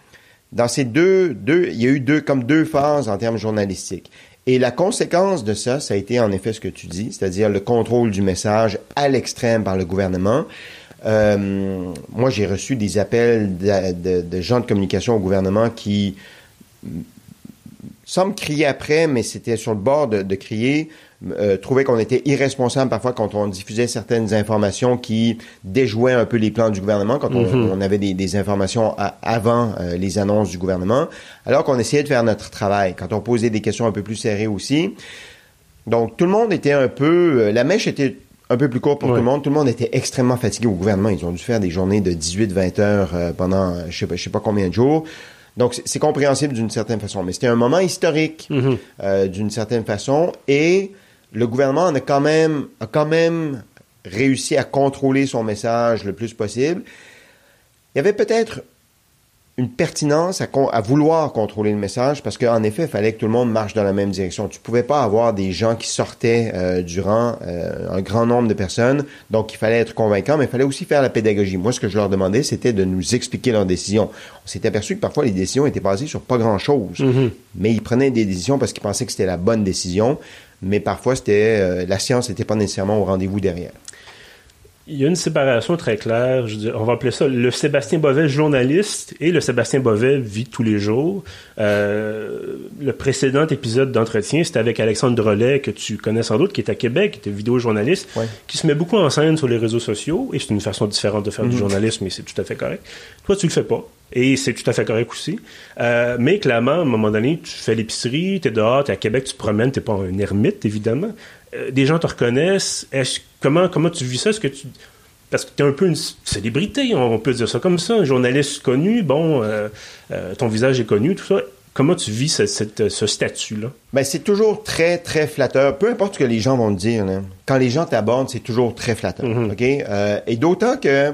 dans 0.53 0.69
ces 0.69 0.85
deux, 0.85 1.35
deux, 1.35 1.69
il 1.73 1.83
y 1.83 1.87
a 1.87 1.91
eu 1.91 1.99
deux, 2.01 2.21
comme 2.21 2.45
deux 2.45 2.65
phases 2.65 3.09
en 3.09 3.17
termes 3.19 3.37
journalistiques. 3.39 4.11
Et 4.47 4.61
la 4.61 4.71
conséquence 4.71 5.43
de 5.43 5.55
ça, 5.55 5.81
ça 5.81 5.95
a 5.95 5.97
été 5.97 6.21
en 6.21 6.31
effet 6.31 6.53
ce 6.53 6.61
que 6.61 6.69
tu 6.69 6.87
dis, 6.87 7.13
c'est-à-dire 7.13 7.49
le 7.49 7.59
contrôle 7.59 8.13
du 8.13 8.23
message 8.23 8.79
à 8.95 9.09
l'extrême 9.09 9.65
par 9.65 9.77
le 9.77 9.85
gouvernement. 9.85 10.45
Euh, 11.05 11.93
moi, 12.15 12.31
j'ai 12.31 12.47
reçu 12.47 12.77
des 12.77 12.99
appels 12.99 13.57
de, 13.59 13.93
de- 13.93 14.21
de 14.23 14.41
gens 14.41 14.61
de 14.61 14.67
communication 14.67 15.17
au 15.17 15.19
gouvernement 15.19 15.71
qui 15.71 16.15
sans 18.09 18.27
me 18.29 18.33
crier 18.33 18.65
après, 18.67 19.07
mais 19.09 19.23
c'était 19.25 19.57
sur 19.57 19.73
le 19.75 19.81
bord 19.81 20.07
de, 20.07 20.23
de 20.23 20.35
crier, 20.37 20.89
euh, 21.39 21.57
trouvaient 21.57 21.83
qu'on 21.83 21.99
était 21.99 22.23
irresponsable 22.25 22.89
parfois 22.89 23.13
quand 23.13 23.35
on 23.35 23.49
diffusait 23.49 23.89
certaines 23.89 24.33
informations 24.33 24.97
qui 24.97 25.39
déjouaient 25.65 26.13
un 26.13 26.25
peu 26.25 26.37
les 26.37 26.51
plans 26.53 26.71
du 26.71 26.81
gouvernement, 26.81 27.19
quand 27.19 27.35
on, 27.35 27.43
Mhm. 27.43 27.71
on 27.73 27.81
avait 27.81 27.99
des, 27.99 28.15
des 28.15 28.37
informations 28.37 28.95
à- 28.97 29.17
avant 29.23 29.73
euh, 29.81 29.97
les 29.97 30.19
annonces 30.19 30.51
du 30.51 30.59
gouvernement, 30.59 31.09
alors 31.47 31.65
qu'on 31.65 31.79
essayait 31.81 32.05
de 32.05 32.09
faire 32.09 32.23
notre 32.23 32.49
travail, 32.51 32.95
quand 32.97 33.13
on 33.13 33.21
posait 33.21 33.51
des 33.51 33.61
questions 33.61 33.87
un 33.87 33.93
peu 33.93 34.03
plus 34.03 34.17
serrées 34.17 34.47
aussi. 34.47 34.95
Donc 35.87 36.17
tout 36.17 36.27
le 36.27 36.31
monde 36.31 36.53
était 36.53 36.73
un 36.73 36.89
peu, 36.89 37.41
euh, 37.47 37.53
la 37.53 37.65
mèche 37.65 37.87
était 37.89 38.17
un 38.51 38.57
peu 38.57 38.69
plus 38.71 38.79
courte 38.81 39.01
pour 39.01 39.09
Ouais. 39.11 39.17
tout 39.17 39.21
le 39.25 39.25
monde. 39.25 39.43
Tout 39.43 39.51
le 39.51 39.57
monde 39.57 39.69
était 39.69 39.89
extrêmement 39.93 40.37
fatigué 40.37 40.69
au 40.69 40.73
gouvernement. 40.73 41.09
Ils 41.09 41.25
ont 41.25 41.33
dû 41.33 41.43
faire 41.43 41.59
des 41.59 41.71
journées 41.71 42.01
de 42.01 42.13
18-20 42.13 42.79
heures 42.79 43.11
euh, 43.15 43.33
pendant 43.33 43.75
je 43.91 43.99
sais, 43.99 44.07
pas, 44.07 44.15
je 44.17 44.23
sais 44.23 44.31
pas 44.31 44.39
combien 44.41 44.69
de 44.69 44.73
jours. 44.75 45.03
Donc 45.57 45.75
c'est- 45.85 45.99
compréhensible 45.99 46.53
d'une 46.55 46.71
certaine 46.71 47.01
façon. 47.01 47.23
Mais 47.23 47.33
c'était 47.33 47.47
un 47.47 47.57
moment 47.57 47.79
historique 47.79 48.47
Mhm. 48.51 48.77
euh, 49.03 49.27
d'une 49.27 49.51
certaine 49.51 49.85
façon. 49.85 50.33
Et 50.49 50.93
le 51.33 51.47
gouvernement 51.47 51.85
en 51.85 51.95
a 51.95 52.01
quand 52.01 52.21
même, 52.21 52.67
a 52.81 52.87
quand 52.87 53.07
même 53.07 53.63
réussi 54.05 54.57
à 54.57 54.65
contrôler 54.65 55.27
son 55.27 55.43
message 55.45 56.05
le 56.05 56.13
plus 56.13 56.35
possible. 56.35 56.83
Il 57.95 57.99
y 57.99 58.01
avait 58.01 58.13
peut-être 58.13 58.63
une 59.59 59.71
pertinence 59.71 60.43
à, 60.43 60.49
à 60.73 60.81
vouloir 60.83 61.33
contrôler 61.33 61.71
le 61.71 61.79
message 61.79 62.23
parce 62.23 62.37
qu'en 62.37 62.63
effet, 62.63 62.83
il 62.83 62.89
fallait 62.89 63.15
que 63.15 63.21
tout 63.21 63.25
le 63.27 63.33
monde 63.33 63.51
marche 63.51 63.73
dans 63.73 63.85
la 63.85 63.95
même 63.95 64.11
direction. 64.11 64.49
Tu 64.49 64.61
pouvais 64.61 64.83
pas 64.83 65.03
avoir 65.03 65.33
des 65.33 65.51
gens 65.51 65.77
qui 65.77 65.89
sortaient 65.89 66.53
euh, 66.55 66.83
durant 66.83 67.37
euh, 67.41 67.89
un 67.91 68.03
grand 68.03 68.27
nombre 68.27 68.49
de 68.49 68.55
personnes, 68.55 69.05
donc 69.31 69.55
il 69.55 69.57
fallait 69.57 69.79
être 69.79 69.95
convaincant, 69.95 70.37
mais 70.37 70.45
il 70.45 70.51
fallait 70.51 70.65
aussi 70.65 70.85
faire 70.85 71.01
la 71.01 71.09
pédagogie. 71.09 71.57
Moi, 71.57 71.73
ce 71.73 71.81
que 71.81 71.89
je 71.89 71.97
leur 71.97 72.11
demandais, 72.11 72.43
c'était 72.43 72.75
de 72.75 72.85
nous 72.85 73.15
expliquer 73.15 73.51
leurs 73.53 73.65
décisions. 73.65 74.11
On 74.45 74.47
s'est 74.47 74.67
aperçu 74.67 74.97
que 74.97 75.01
parfois 75.01 75.25
les 75.25 75.31
décisions 75.31 75.67
étaient 75.67 75.81
basées 75.81 76.07
sur 76.07 76.21
pas 76.21 76.37
grand-chose, 76.37 76.99
Mhm. 77.01 77.31
mais 77.55 77.73
ils 77.73 77.83
prenaient 77.83 78.11
des 78.11 78.27
décisions 78.27 78.59
parce 78.59 78.75
qu'ils 78.75 78.83
pensaient 78.83 79.07
que 79.07 79.13
c'était 79.13 79.25
la 79.25 79.39
bonne 79.39 79.65
décision, 79.65 80.19
mais 80.61 80.81
parfois 80.81 81.17
c'était 81.17 81.57
euh, 81.61 81.87
la 81.89 81.99
science 81.99 82.29
n'était 82.29 82.45
pas 82.45 82.57
nécessairement 82.57 82.99
au 82.99 83.05
rendez-vous 83.05 83.41
derrière. 83.41 83.73
Il 84.89 84.97
y 85.01 85.05
a 85.05 85.09
une 85.09 85.17
séparation 85.17 85.77
très 85.77 85.97
claire. 85.97 86.47
Je 86.47 86.55
dire, 86.55 86.77
on 86.81 86.85
va 86.85 86.93
appeler 86.93 87.11
ça 87.11 87.27
le 87.27 87.51
Sébastien 87.51 87.99
Bovet 87.99 88.29
journaliste 88.29 89.15
et 89.19 89.33
le 89.33 89.41
Sébastien 89.41 89.81
Bovet 89.81 90.19
vit 90.21 90.45
tous 90.47 90.63
les 90.63 90.79
jours. 90.79 91.25
Euh, 91.59 92.57
le 92.81 92.93
précédent 92.93 93.47
épisode 93.49 93.91
d'entretien, 93.91 94.45
c'était 94.45 94.61
avec 94.61 94.79
Alexandre 94.79 95.17
Drolet, 95.17 95.59
que 95.61 95.73
tu 95.73 95.97
connais 95.97 96.23
sans 96.23 96.39
doute, 96.39 96.53
qui 96.53 96.61
est 96.61 96.71
à 96.71 96.77
Québec, 96.77 97.13
qui 97.13 97.19
était 97.19 97.31
vidéojournaliste, 97.37 98.09
Ouais. 98.17 98.27
qui 98.47 98.59
se 98.59 98.67
met 98.67 98.75
beaucoup 98.77 98.97
en 98.97 99.11
scène 99.11 99.37
sur 99.37 99.49
les 99.49 99.57
réseaux 99.59 99.81
sociaux. 99.81 100.31
Et 100.33 100.39
c'est 100.39 100.51
une 100.51 100.61
façon 100.61 100.87
différente 100.87 101.25
de 101.27 101.31
faire 101.33 101.45
du 101.47 101.53
Mhm. 101.53 101.59
journalisme, 101.59 102.05
mais 102.05 102.11
c'est 102.11 102.23
tout 102.23 102.41
à 102.41 102.45
fait 102.45 102.55
correct. 102.55 102.87
Toi, 103.25 103.35
tu 103.35 103.47
le 103.47 103.53
fais 103.53 103.65
pas. 103.65 103.85
Et 104.13 104.37
c'est 104.37 104.55
tout 104.55 104.71
à 104.71 104.73
fait 104.73 104.85
correct 104.85 105.11
aussi. 105.11 105.41
Euh, 105.81 106.17
mais 106.21 106.39
clairement, 106.39 106.71
à 106.71 106.77
un 106.83 106.85
moment 106.85 107.11
donné, 107.11 107.41
tu 107.43 107.51
fais 107.51 107.75
l'épicerie, 107.75 108.39
tu 108.41 108.47
es 108.47 108.51
dehors, 108.53 108.85
tu 108.85 108.93
es 108.93 108.95
à 108.95 108.97
Québec, 108.97 109.25
tu 109.25 109.33
te 109.33 109.39
promènes, 109.39 109.73
tu 109.73 109.81
pas 109.81 109.95
un 109.95 110.17
ermite, 110.19 110.65
évidemment. 110.65 111.11
Euh, 111.57 111.73
des 111.73 111.87
gens 111.87 111.99
te 111.99 112.07
reconnaissent. 112.07 112.87
Comment, 113.47 113.69
comment 113.69 113.91
tu 113.91 114.05
vis 114.05 114.19
ça? 114.19 114.31
Est-ce 114.31 114.41
que 114.41 114.49
tu... 114.49 114.67
Parce 115.31 115.45
que 115.45 115.51
tu 115.57 115.63
es 115.63 115.67
un 115.67 115.73
peu 115.73 115.87
une 115.87 115.97
célébrité, 116.25 116.95
on 116.95 117.19
peut 117.19 117.33
dire 117.33 117.49
ça 117.49 117.61
comme 117.61 117.79
ça, 117.79 117.95
un 117.95 118.05
journaliste 118.05 118.63
connu, 118.63 119.03
bon, 119.03 119.43
euh, 119.43 119.69
ton 120.39 120.49
visage 120.49 120.81
est 120.81 120.85
connu, 120.85 121.15
tout 121.15 121.25
ça. 121.25 121.41
Comment 121.75 121.95
tu 121.95 122.11
vis 122.11 122.29
ce, 122.29 123.07
statut-là? 123.07 123.71
Ben, 123.93 124.03
c'est 124.03 124.21
toujours 124.21 124.63
très, 124.63 124.99
très 124.99 125.27
flatteur. 125.27 125.79
Peu 125.79 125.91
importe 125.91 126.15
ce 126.15 126.19
que 126.21 126.25
les 126.25 126.41
gens 126.41 126.57
vont 126.57 126.75
te 126.75 126.79
dire. 126.81 127.05
Quand 127.45 127.59
les 127.59 127.71
gens 127.71 127.85
t'abordent, 127.85 128.31
c'est 128.31 128.41
toujours 128.41 128.75
très 128.75 128.95
flatteur. 128.95 129.27
Mm-hmm. 129.27 129.53
OK? 129.53 130.25
et 130.27 130.37
d'autant 130.37 130.77
que 130.77 131.13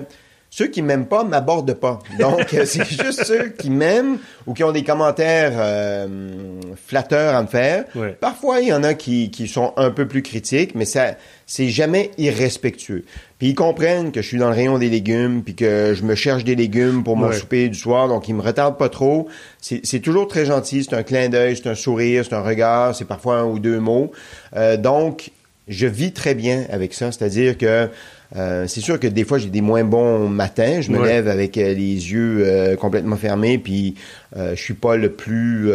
ceux 0.55 0.67
qui 0.67 0.83
m'aiment 0.83 1.07
pas 1.07 1.25
m'abordent 1.25 1.73
pas. 1.73 1.99
Donc, 2.21 2.49
c'est 2.67 2.85
juste 2.85 3.25
ceux 3.25 3.49
qui 3.49 3.71
m'aiment 3.71 4.19
ou 4.47 4.53
qui 4.53 4.63
ont 4.63 4.71
des 4.71 4.85
commentaires 4.85 5.55
euh, 5.57 6.61
flatteurs 6.77 7.35
à 7.35 7.43
me 7.43 7.47
faire. 7.47 7.87
Parfois, 8.21 8.61
il 8.61 8.69
y 8.69 8.73
en 8.75 8.85
a 8.85 8.93
qui, 8.93 9.31
qui 9.31 9.49
sont 9.49 9.73
un 9.79 9.91
peu 9.91 10.07
plus 10.07 10.21
critiques, 10.21 10.75
mais 10.75 10.85
ça, 10.85 11.17
c'est 11.47 11.71
jamais 11.71 12.11
irrespectueux. 12.19 13.07
Puis 13.39 13.49
ils 13.49 13.55
comprennent 13.55 14.13
que 14.13 14.21
je 14.21 14.29
suis 14.29 14.37
dans 14.37 14.51
le 14.51 14.55
rayon 14.55 14.79
des 14.79 14.91
légumes, 14.91 15.43
puis 15.43 15.55
que 15.55 15.95
je 15.97 16.03
me 16.03 16.15
cherche 16.15 16.45
des 16.45 16.55
légumes 16.55 17.03
pour 17.03 17.17
mon 17.17 17.33
souper 17.33 17.71
du 17.71 17.79
soir, 17.79 18.09
donc 18.09 18.29
ils 18.29 18.35
me 18.35 18.43
retardent 18.43 18.77
pas 18.77 18.91
trop. 18.91 19.29
C'est 19.59 20.01
toujours 20.01 20.29
très 20.29 20.45
gentil, 20.45 20.85
c'est 20.85 20.95
un 20.95 21.03
clin 21.03 21.31
d'œil, 21.31 21.57
c'est 21.57 21.71
un 21.71 21.75
sourire, 21.75 22.27
c'est 22.29 22.35
un 22.35 22.43
regard, 22.43 22.95
c'est 22.95 23.07
parfois 23.07 23.37
un 23.39 23.45
ou 23.45 23.59
deux 23.59 23.81
mots. 23.81 24.13
Euh, 24.55 24.77
donc, 24.77 25.31
je 25.67 25.87
vis 25.87 26.13
très 26.13 26.35
bien 26.35 26.67
avec 26.69 26.93
ça, 26.93 27.11
c'est-à-dire 27.11 27.57
que 27.57 27.89
euh, 28.37 28.67
c'est 28.67 28.81
sûr 28.81 28.99
que 28.99 29.07
des 29.07 29.25
fois 29.25 29.39
j'ai 29.39 29.51
des 29.51 29.61
moins 29.61 29.85
bons 29.85 30.29
matins. 30.29 30.81
Je 30.81 30.91
me 30.91 31.05
lève 31.05 31.29
avec 31.29 31.59
euh, 31.59 31.75
les 31.75 32.13
yeux 32.13 32.39
euh, 32.41 32.77
complètement 32.77 33.17
fermés, 33.17 33.59
puis 33.59 33.95
je 34.35 34.55
suis 34.55 34.75
pas 34.75 34.97
le 34.97 35.13
plus 35.13 35.71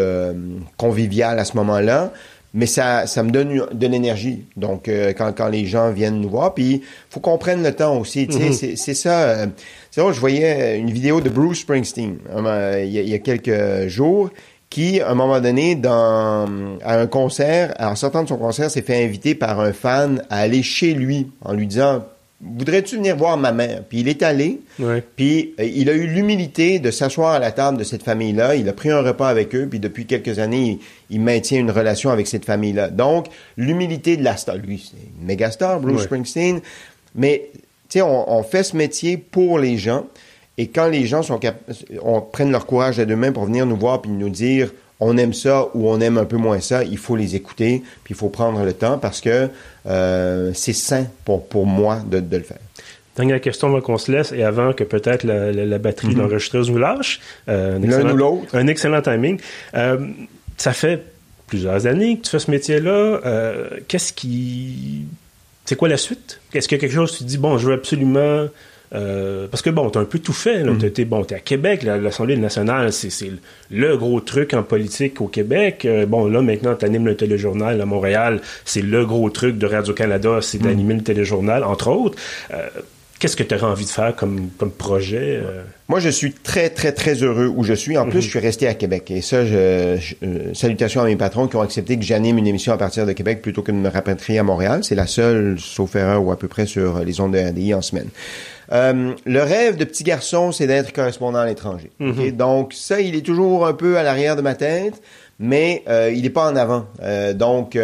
convivial 0.78 1.38
à 1.38 1.46
ce 1.46 1.56
moment-là. 1.58 2.12
Mais 2.54 2.66
ça, 2.66 3.06
ça 3.06 3.22
me 3.22 3.30
donne 3.30 3.68
de 3.72 3.88
l'énergie. 3.88 4.46
Donc 4.56 4.90
quand, 5.16 5.32
quand 5.38 5.48
les 5.48 5.68
gens 5.68 5.92
viennent 5.92 6.20
nous 6.20 6.30
voir, 6.30 6.56
puis 6.56 6.82
faut 7.10 7.20
qu'on 7.20 7.38
prenne 7.38 7.62
le 7.62 7.72
temps 7.72 8.00
aussi. 8.00 8.26
Mm-hmm. 8.26 8.76
C'est 8.76 8.94
ça. 8.96 9.46
c'est 9.92 10.02
vrai, 10.02 10.12
je 10.12 10.20
voyais 10.20 10.80
une 10.80 10.90
vidéo 10.90 11.22
de 11.22 11.30
Bruce 11.30 11.60
Springsteen 11.60 12.18
il 12.84 12.90
y, 12.90 13.14
a, 13.14 13.20
quelques 13.20 13.88
jours 13.88 14.32
qui, 14.72 15.02
à 15.02 15.12
un 15.12 15.14
moment 15.14 15.40
donné, 15.40 15.76
dans, 15.76 16.48
à 16.84 17.00
un 17.00 17.06
concert, 17.06 17.76
en 17.80 17.96
sortant 17.96 18.24
de 18.24 18.30
son 18.30 18.38
concert, 18.38 18.72
s'est 18.72 18.82
fait 18.82 19.04
inviter 19.04 19.36
par 19.36 19.60
un 19.60 19.72
fan 19.72 20.24
à 20.32 20.40
aller 20.40 20.64
chez 20.64 20.94
lui 20.96 21.28
en 21.42 21.54
lui 21.54 21.68
disant 21.68 22.06
voudrais-tu 22.42 22.98
venir 22.98 23.16
voir 23.16 23.38
ma 23.38 23.52
mère? 23.52 23.84
Puis 23.88 24.00
il 24.00 24.08
est 24.08 24.22
allé, 24.22 24.62
puis 25.16 25.56
euh, 25.60 25.64
il 25.64 25.90
a 25.90 25.94
eu 25.94 26.08
l'humilité 26.08 26.80
de 26.80 26.92
s'asseoir 26.92 27.34
à 27.34 27.40
la 27.40 27.52
table 27.52 27.78
de 27.78 27.84
cette 27.84 28.04
famille-là. 28.04 28.56
Il 28.56 28.70
a 28.70 28.74
pris 28.74 28.90
un 28.90 29.02
repas 29.02 29.28
avec 29.28 29.56
eux, 29.56 29.68
puis 29.70 29.80
depuis 29.80 30.06
quelques 30.06 30.40
années, 30.40 30.80
il, 31.10 31.22
maintient 31.22 31.60
une 31.60 31.72
relation 31.72 32.12
avec 32.12 32.28
cette 32.28 32.46
famille-là. 32.46 32.90
Donc, 32.90 33.28
l'humilité 33.58 34.18
de 34.18 34.24
la 34.24 34.38
star. 34.38 34.58
Lui, 34.58 34.90
c'est 34.92 34.98
une 35.20 35.26
méga 35.26 35.52
star, 35.52 35.80
Bruce 35.80 36.04
Springsteen. 36.04 36.62
Mais, 37.16 37.50
tu 37.90 38.00
sais, 38.00 38.02
on, 38.02 38.44
fait 38.44 38.64
ce 38.64 38.76
métier 38.76 39.18
pour 39.18 39.58
les 39.60 39.78
gens. 39.78 40.06
Et 40.60 40.68
quand 40.68 40.88
les 40.88 41.06
gens 41.06 41.24
sont 41.24 41.40
on 42.02 42.22
prennent 42.22 42.52
leur 42.52 42.66
courage 42.66 43.00
à 43.00 43.06
deux 43.06 43.16
mains 43.16 43.32
pour 43.32 43.46
venir 43.46 43.66
nous 43.66 43.78
voir 43.78 44.02
puis 44.02 44.12
nous 44.12 44.30
dire 44.30 44.72
on 45.00 45.18
aime 45.18 45.34
ça 45.34 45.68
ou 45.74 45.90
on 45.90 46.00
aime 46.00 46.18
un 46.18 46.26
peu 46.26 46.38
moins 46.38 46.60
ça, 46.60 46.84
il 46.84 46.98
faut 46.98 47.16
les 47.16 47.36
écouter, 47.36 47.84
puis 48.04 48.14
il 48.14 48.18
faut 48.18 48.30
prendre 48.30 48.64
le 48.64 48.74
temps 48.74 48.98
parce 48.98 49.22
que 49.22 49.50
euh, 49.86 50.52
c'est 50.54 50.74
sain 50.74 51.06
pour, 51.26 51.48
pour 51.48 51.66
moi 51.66 52.00
de, 52.10 52.20
de 52.20 52.38
le 52.38 52.44
faire. 52.44 52.58
Dernière 53.18 53.42
question 53.42 53.70
avant 53.70 53.82
qu'on 53.82 53.98
se 53.98 54.12
laisse 54.12 54.32
et 54.32 54.44
avant 54.44 54.74
que 54.74 54.84
peut-être 54.84 55.24
la, 55.24 55.52
la, 55.52 55.78
batterie 55.80 56.10
de 56.10 56.14
mhm. 56.14 56.22
l'enregistreuse 56.22 56.70
nous 56.70 56.78
lâche. 56.78 57.20
Euh, 57.50 57.80
L'un 57.80 58.14
ou 58.14 58.16
l'autre. 58.16 58.56
Un 58.56 58.68
excellent 58.68 59.02
timing. 59.02 59.40
Euh, 59.74 60.08
ça 60.56 60.72
fait 60.72 61.04
plusieurs 61.48 61.88
années 61.88 62.18
que 62.18 62.26
tu 62.26 62.30
fais 62.30 62.40
ce 62.40 62.52
métier-là. 62.52 62.92
Euh, 63.26 63.70
qu'est-ce 63.88 64.14
qui... 64.14 65.06
C'est 65.66 65.76
quoi 65.76 65.90
la 65.90 65.98
suite? 65.98 66.40
Est-ce 66.54 66.68
qu'il 66.68 66.78
y 66.78 66.80
a 66.80 66.82
quelque 66.82 66.94
chose 66.94 67.12
que 67.12 67.18
tu 67.18 67.24
dis, 67.24 67.40
bon, 67.40 67.58
je 67.58 67.68
veux 67.68 67.74
absolument 67.74 68.48
euh, 68.96 69.48
parce 69.48 69.62
que 69.62 69.70
bon, 69.70 69.90
t'as 69.90 70.00
un 70.00 70.06
peu 70.06 70.20
tout 70.20 70.34
fait. 70.34 70.64
Là. 70.64 70.72
Mm. 70.72 70.92
T'es, 70.92 71.06
bon, 71.06 71.24
t'es 71.24 71.36
à 71.36 71.40
Québec, 71.40 71.84
l'Assemblée 71.84 72.38
nationale, 72.38 72.94
c'est, 72.94 73.10
le 73.72 73.98
gros 73.98 74.20
truc 74.22 74.54
en 74.54 74.64
politique 74.64 75.20
au 75.22 75.28
Québec. 75.28 75.86
Euh, 75.86 76.06
bon, 76.06 76.28
là, 76.28 76.42
maintenant, 76.42 76.76
t'animes 76.76 77.06
le 77.06 77.16
téléjournal 77.16 77.82
à 77.82 77.86
Montréal. 77.86 78.42
C'est 78.66 78.82
le 78.82 79.06
gros 79.06 79.30
truc 79.30 79.58
de 79.58 79.66
Radio-Canada, 79.66 80.40
c'est 80.42 80.62
d'animer 80.62 80.96
le 80.96 81.04
téléjournal, 81.04 81.64
entre 81.64 81.90
autres. 81.90 82.18
Euh, 82.54 82.68
qu'est-ce 83.20 83.36
que 83.36 83.44
tu 83.44 83.56
aurais 83.56 83.66
envie 83.66 83.86
de 83.86 83.90
faire 83.90 84.16
comme, 84.16 84.50
comme 84.58 84.72
projet? 84.72 85.42
Moi, 85.90 86.00
je 86.00 86.10
suis 86.10 86.32
très, 86.32 86.70
très, 86.70 86.94
très 86.94 87.16
heureux 87.24 87.52
où 87.54 87.64
je 87.64 87.74
suis. 87.74 87.98
En 87.98 88.06
plus, 88.06 88.20
mm-hmm. 88.20 88.22
je 88.22 88.30
suis 88.30 88.40
resté 88.40 88.68
à 88.68 88.74
Québec. 88.74 89.12
Et 89.12 89.22
ça, 89.22 89.46
je, 89.46 89.98
salutations 90.54 91.02
à 91.02 91.06
mes 91.06 91.18
patrons 91.18 91.48
qui 91.48 91.58
ont 91.58 91.62
accepté 91.62 91.98
que 91.98 92.06
j'anime 92.06 92.38
une 92.38 92.48
émission 92.48 92.72
à 92.72 92.78
partir 92.78 93.06
de 93.06 93.12
Québec 93.12 93.42
plutôt 93.42 93.64
que 93.64 93.72
de 93.72 93.78
me 93.78 93.90
rapatrier 93.90 94.40
à 94.40 94.44
Montréal. 94.44 94.82
C'est 94.84 94.96
la 94.96 95.08
seule, 95.08 95.60
sauf 95.60 95.96
erreur, 95.98 96.24
ou 96.24 96.32
à 96.32 96.40
peu 96.40 96.48
près 96.48 96.66
sur 96.68 97.00
les 97.04 97.20
ondes 97.20 97.34
de 97.34 97.40
RDI 97.40 97.74
en 97.74 97.82
semaine. 97.82 98.10
Euh, 98.72 99.14
le 99.26 99.42
rêve 99.42 99.78
de 99.78 99.86
petit 99.86 100.04
garçon, 100.04 100.52
c'est 100.52 100.68
d'être 100.68 100.94
correspondant 100.94 101.40
à 101.40 101.46
l'étranger. 101.46 101.92
Mhm. 102.00 102.32
Donc 102.32 102.74
ça, 102.74 103.00
il 103.00 103.16
est 103.16 103.26
toujours 103.26 103.66
un 103.66 103.74
peu 103.74 103.98
à 103.98 104.04
l'arrière 104.04 104.36
de 104.36 104.42
ma 104.42 104.56
tête, 104.56 105.02
mais 105.40 105.84
euh, 105.88 106.12
il 106.14 106.24
n'est 106.24 106.30
pas 106.30 106.52
en 106.52 106.56
avant. 106.56 106.86
Euh, 107.02 107.34
donc 107.34 107.78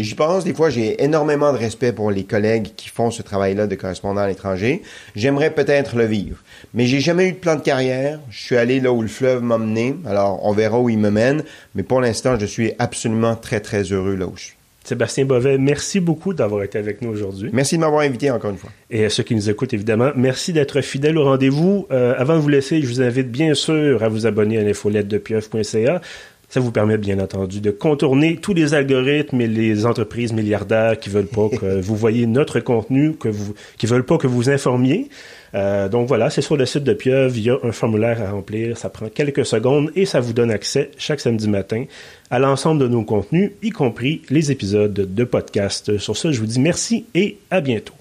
j'y 0.00 0.14
pense. 0.14 0.44
Des 0.44 0.54
fois, 0.54 0.70
j'ai 0.70 1.02
énormément 1.02 1.52
de 1.52 1.58
respect 1.58 1.92
pour 1.92 2.10
les 2.10 2.24
collègues 2.24 2.70
qui 2.76 2.88
font 2.88 3.10
ce 3.10 3.22
travail-là 3.22 3.66
de 3.66 3.74
correspondant 3.74 4.22
à 4.22 4.28
l'étranger. 4.28 4.82
J'aimerais 5.16 5.50
peut-être 5.50 5.96
le 5.96 6.04
vivre, 6.04 6.38
mais 6.74 6.86
j'ai 6.86 7.00
jamais 7.00 7.28
eu 7.28 7.32
de 7.32 7.38
plan 7.38 7.56
de 7.56 7.60
carrière. 7.60 8.20
Je 8.30 8.40
suis 8.40 8.56
allé 8.56 8.80
là 8.80 8.92
où 8.92 9.02
le 9.02 9.08
fleuve 9.08 9.42
m'a 9.42 9.58
mené. 9.58 9.96
Alors 10.06 10.44
on 10.44 10.52
verra 10.52 10.80
où 10.80 10.88
il 10.88 10.98
me 10.98 11.10
mène, 11.10 11.44
mais 11.74 11.82
pour 11.82 12.00
l'instant, 12.00 12.38
je 12.38 12.46
suis 12.46 12.72
absolument 12.78 13.36
très 13.36 13.60
très 13.60 13.82
heureux 13.82 14.14
là 14.14 14.26
où 14.26 14.36
je 14.36 14.44
suis. 14.44 14.56
Sébastien 14.84 15.24
Bovet, 15.24 15.58
merci 15.58 16.00
beaucoup 16.00 16.34
d'avoir 16.34 16.62
été 16.64 16.78
avec 16.78 17.02
nous 17.02 17.10
aujourd'hui. 17.10 17.50
Merci 17.52 17.76
de 17.76 17.80
m'avoir 17.80 18.02
invité 18.02 18.30
encore 18.30 18.50
une 18.50 18.56
fois. 18.56 18.70
Et 18.90 19.04
à 19.04 19.10
ceux 19.10 19.22
qui 19.22 19.34
nous 19.34 19.48
écoutent, 19.48 19.72
évidemment, 19.72 20.10
merci 20.16 20.52
d'être 20.52 20.80
fidèles 20.80 21.18
au 21.18 21.24
rendez-vous. 21.24 21.86
Euh, 21.90 22.14
avant 22.18 22.34
de 22.34 22.40
vous 22.40 22.48
laisser, 22.48 22.82
je 22.82 22.86
vous 22.86 23.00
invite 23.00 23.30
bien 23.30 23.54
sûr 23.54 24.02
à 24.02 24.08
vous 24.08 24.26
abonner 24.26 24.58
à 24.58 24.62
l'infolette 24.62 25.08
de 25.08 25.18
pieuf.ca. 25.18 26.00
Ça 26.48 26.60
vous 26.60 26.72
permet 26.72 26.98
bien 26.98 27.18
entendu 27.18 27.60
de 27.60 27.70
contourner 27.70 28.36
tous 28.36 28.52
les 28.52 28.74
algorithmes 28.74 29.40
et 29.40 29.46
les 29.46 29.86
entreprises 29.86 30.34
milliardaires 30.34 30.98
qui 30.98 31.08
veulent 31.08 31.24
pas 31.24 31.48
que 31.48 31.80
vous 31.80 31.96
voyez 31.96 32.26
notre 32.26 32.60
contenu, 32.60 33.14
que 33.14 33.28
vous, 33.28 33.54
qui 33.78 33.86
veulent 33.86 34.04
pas 34.04 34.18
que 34.18 34.26
vous 34.26 34.50
informiez. 34.50 35.08
Euh, 35.54 35.88
donc 35.88 36.08
voilà, 36.08 36.30
c'est 36.30 36.42
sur 36.42 36.56
le 36.56 36.66
site 36.66 36.84
de 36.84 36.94
Pieuvre, 36.94 37.36
il 37.36 37.42
y 37.42 37.50
a 37.50 37.58
un 37.62 37.72
formulaire 37.72 38.22
à 38.22 38.30
remplir, 38.30 38.78
ça 38.78 38.88
prend 38.88 39.08
quelques 39.08 39.44
secondes 39.44 39.90
et 39.94 40.06
ça 40.06 40.20
vous 40.20 40.32
donne 40.32 40.50
accès 40.50 40.90
chaque 40.96 41.20
samedi 41.20 41.48
matin 41.48 41.84
à 42.30 42.38
l'ensemble 42.38 42.80
de 42.80 42.88
nos 42.88 43.04
contenus, 43.04 43.52
y 43.62 43.70
compris 43.70 44.22
les 44.30 44.50
épisodes 44.50 44.92
de 44.92 45.24
podcast. 45.24 45.98
Sur 45.98 46.16
ce, 46.16 46.32
je 46.32 46.40
vous 46.40 46.46
dis 46.46 46.60
merci 46.60 47.04
et 47.14 47.38
à 47.50 47.60
bientôt. 47.60 47.94